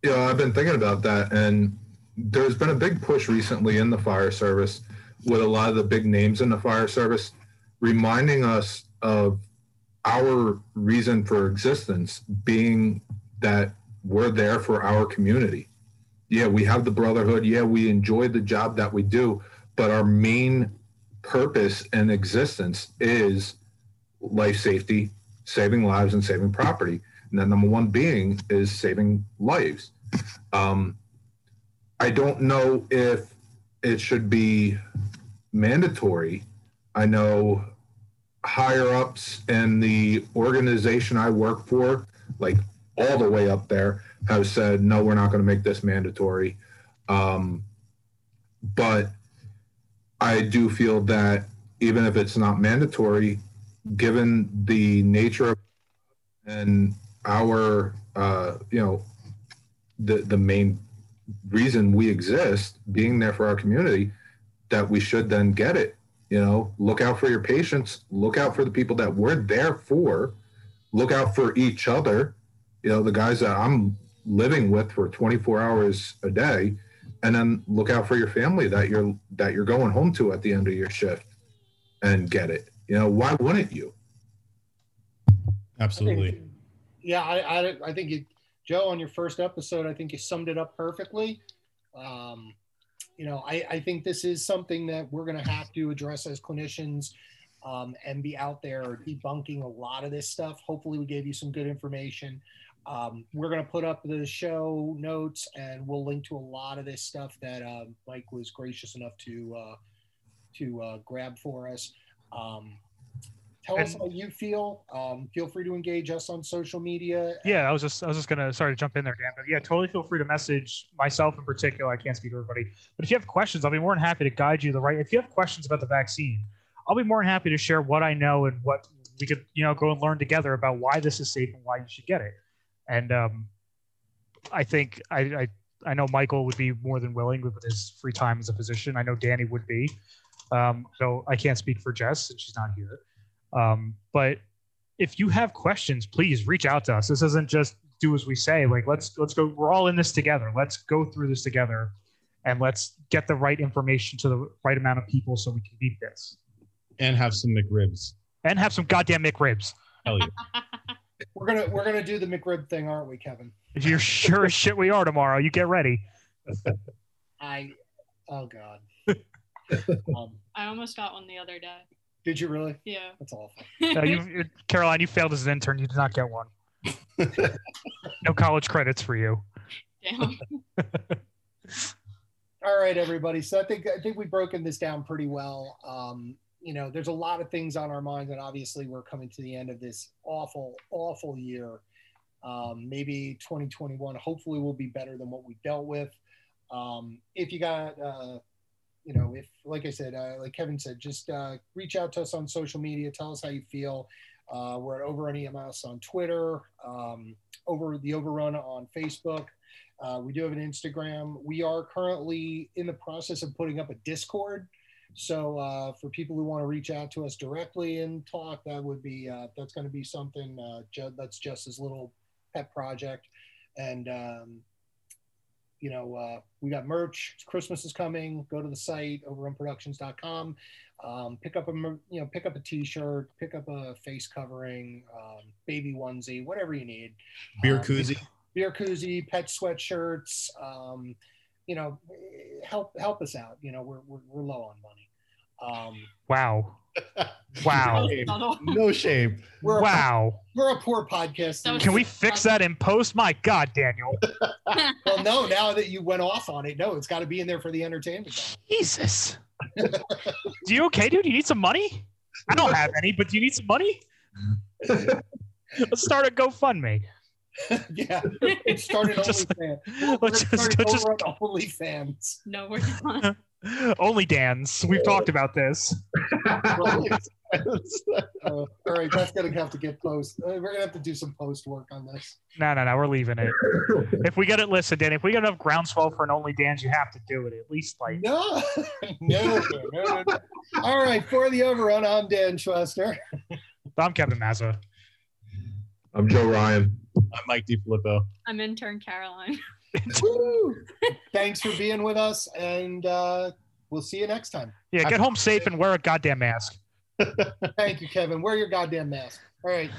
[0.03, 1.77] you know, I've been thinking about that, and
[2.17, 4.81] there's been a big push recently in the fire service
[5.25, 7.31] with a lot of the big names in the fire service,
[7.79, 9.39] reminding us of
[10.07, 13.01] our reason for existence being
[13.41, 13.73] that
[14.05, 15.67] we're there for our community.
[16.29, 17.45] Yeah, we have the brotherhood.
[17.45, 19.43] Yeah, we enjoy the job that we do,
[19.75, 20.71] but our main
[21.21, 23.55] purpose and existence is
[24.21, 25.09] life safety,
[25.43, 27.01] saving lives, and saving property.
[27.29, 29.91] And the number one being is saving lives.
[30.53, 30.97] Um,
[31.99, 33.33] I don't know if
[33.83, 34.77] it should be
[35.51, 36.43] mandatory.
[36.95, 37.65] I know
[38.47, 42.07] higher ups in the organization I work for,
[42.39, 42.55] like
[42.97, 46.57] all the way up there, have said, no, we're not going to make this mandatory.
[47.09, 47.63] Um,
[48.75, 49.09] but
[50.21, 51.43] I do feel that
[51.81, 53.39] even if it's not mandatory,
[53.97, 55.57] given the nature of
[56.45, 56.93] and
[57.25, 59.03] our, uh, you know,
[59.99, 60.79] the the main
[61.49, 64.11] reason we exist, being there for our community,
[64.69, 65.96] that we should then get it.
[66.29, 69.75] You know, look out for your patients, look out for the people that we're there
[69.75, 70.33] for,
[70.91, 72.35] look out for each other.
[72.83, 76.75] You know, the guys that I'm living with for 24 hours a day,
[77.23, 80.41] and then look out for your family that you're that you're going home to at
[80.41, 81.25] the end of your shift
[82.01, 82.69] and get it.
[82.87, 83.93] You know, why wouldn't you?
[85.79, 86.27] Absolutely.
[86.27, 86.43] I think,
[87.01, 88.25] yeah, I, I, I think you,
[88.65, 91.39] Joe, on your first episode, I think you summed it up perfectly.
[91.95, 92.53] Um,
[93.17, 96.25] you know, I, I think this is something that we're going to have to address
[96.27, 97.13] as clinicians
[97.65, 100.61] um, and be out there debunking a lot of this stuff.
[100.65, 102.41] Hopefully, we gave you some good information.
[102.85, 106.77] Um, we're going to put up the show notes and we'll link to a lot
[106.77, 109.75] of this stuff that uh, Mike was gracious enough to uh,
[110.57, 111.91] to uh, grab for us.
[112.31, 112.77] Um,
[113.67, 114.83] tell us how you feel.
[114.93, 117.35] Um, feel free to engage us on social media.
[117.43, 119.45] Yeah, I was just I was just gonna sorry to jump in there, Dan, but
[119.47, 121.91] yeah, totally feel free to message myself in particular.
[121.91, 122.65] I can't speak to everybody,
[122.95, 124.97] but if you have questions, I'll be more than happy to guide you the right.
[124.97, 126.39] If you have questions about the vaccine,
[126.87, 128.87] I'll be more than happy to share what I know and what
[129.19, 131.77] we could you know go and learn together about why this is safe and why
[131.77, 132.33] you should get it.
[132.87, 133.47] And um,
[134.51, 135.47] I think I, I
[135.85, 138.97] I know Michael would be more than willing with his free time as a physician.
[138.97, 139.89] I know Danny would be.
[140.51, 142.99] Um, so I can't speak for Jess since she's not here.
[143.53, 144.39] Um, but
[144.99, 147.07] if you have questions, please reach out to us.
[147.07, 148.65] This isn't just do as we say.
[148.65, 149.47] Like let's let's go.
[149.47, 150.51] We're all in this together.
[150.55, 151.91] Let's go through this together,
[152.45, 155.77] and let's get the right information to the right amount of people so we can
[155.79, 156.37] beat this.
[156.99, 158.13] And have some McRibs.
[158.43, 159.73] And have some goddamn McRibs.
[160.05, 160.61] Hell yeah.
[161.35, 163.51] we're gonna we're gonna do the McRib thing, aren't we, Kevin?
[163.75, 165.37] You're sure as shit we are tomorrow.
[165.37, 166.01] You get ready.
[167.41, 167.71] I
[168.29, 168.79] oh god.
[170.15, 171.77] um, I almost got one the other day.
[172.27, 172.75] Did you really?
[172.83, 173.11] Yeah.
[173.19, 173.63] That's awful.
[173.81, 175.79] Uh, you, Caroline, you failed as an intern.
[175.79, 176.47] You did not get one.
[178.25, 179.41] no college credits for you.
[180.03, 180.37] Damn.
[182.65, 183.41] All right, everybody.
[183.41, 185.79] So I think I think we've broken this down pretty well.
[185.87, 189.29] Um, you know, there's a lot of things on our minds, and obviously we're coming
[189.29, 191.79] to the end of this awful, awful year.
[192.43, 196.09] Um, maybe 2021, hopefully, will be better than what we dealt with.
[196.71, 198.39] Um, if you got, uh,
[199.07, 202.21] you know, if like I said, uh, like Kevin said, just uh, reach out to
[202.21, 203.09] us on social media.
[203.09, 204.09] Tell us how you feel.
[204.51, 207.35] Uh, we're at Overrun EMS on Twitter, um,
[207.67, 209.45] over the Overrun on Facebook.
[210.01, 211.41] Uh, we do have an Instagram.
[211.41, 214.67] We are currently in the process of putting up a Discord.
[215.13, 218.83] So uh, for people who want to reach out to us directly and talk, that
[218.83, 222.11] would be uh, that's going to be something ju- that's just his little
[222.53, 223.27] pet project.
[223.77, 224.61] And um,
[225.79, 227.35] you know, uh, we got merch.
[227.45, 228.45] Christmas is coming.
[228.49, 230.55] Go to the site overrunproductions.com.
[231.03, 235.03] Um, pick up a you know pick up a T-shirt, pick up a face covering,
[235.15, 237.13] um, baby onesie, whatever you need.
[237.61, 238.17] Beer Um, koozie.
[238.55, 240.49] beer koozie, pet sweatshirts.
[240.61, 241.15] Um,
[241.67, 241.99] you know,
[242.63, 243.57] help help us out.
[243.61, 245.09] You know, we're we're, we're low on money.
[245.61, 245.95] Um,
[246.27, 246.77] Wow.
[247.65, 248.07] Wow.
[248.63, 249.41] No shame.
[249.63, 250.41] we're a, Wow.
[250.55, 251.63] we're a poor podcast.
[251.63, 253.15] That Can we fix that in post?
[253.15, 254.15] My God, Daniel.
[255.05, 257.47] well, no, now that you went off on it, no, it's got to be in
[257.47, 258.57] there for the entertainment.
[258.69, 259.37] Jesus.
[259.75, 261.25] Do you okay, dude?
[261.25, 262.05] You need some money?
[262.49, 263.99] I don't have any, but do you need some money?
[264.87, 267.01] Let's start a GoFundMe.
[267.95, 270.19] yeah, it started Just- OnlyFans.
[270.21, 272.37] let's It just- started just- over on OnlyFans.
[272.45, 273.35] no, we're not.
[273.99, 274.85] Only Dan's.
[274.87, 275.95] We've talked about this.
[277.53, 277.61] Uh,
[278.43, 280.37] all right, that's gonna have to get post.
[280.45, 282.39] Uh, we're gonna have to do some post work on this.
[282.59, 282.97] No, no, no.
[282.97, 283.51] We're leaving it.
[284.25, 285.13] If we get it, listen, Dan.
[285.13, 287.53] If we get enough groundswell for an only Dan's, you have to do it.
[287.53, 288.61] At least like No,
[289.21, 290.39] no, no, no, no.
[290.83, 293.17] All right, for the overrun, I'm Dan Schwester.
[293.97, 294.77] I'm Kevin Mazza.
[296.13, 296.99] I'm Joe Ryan.
[297.15, 298.25] I'm Mike DiFilippo.
[298.45, 299.57] I'm intern Caroline.
[301.33, 303.51] Thanks for being with us, and uh,
[303.89, 304.73] we'll see you next time.
[304.91, 306.79] Yeah, get home safe and wear a goddamn mask.
[307.77, 308.41] Thank you, Kevin.
[308.41, 309.41] Wear your goddamn mask.
[309.63, 309.91] All right.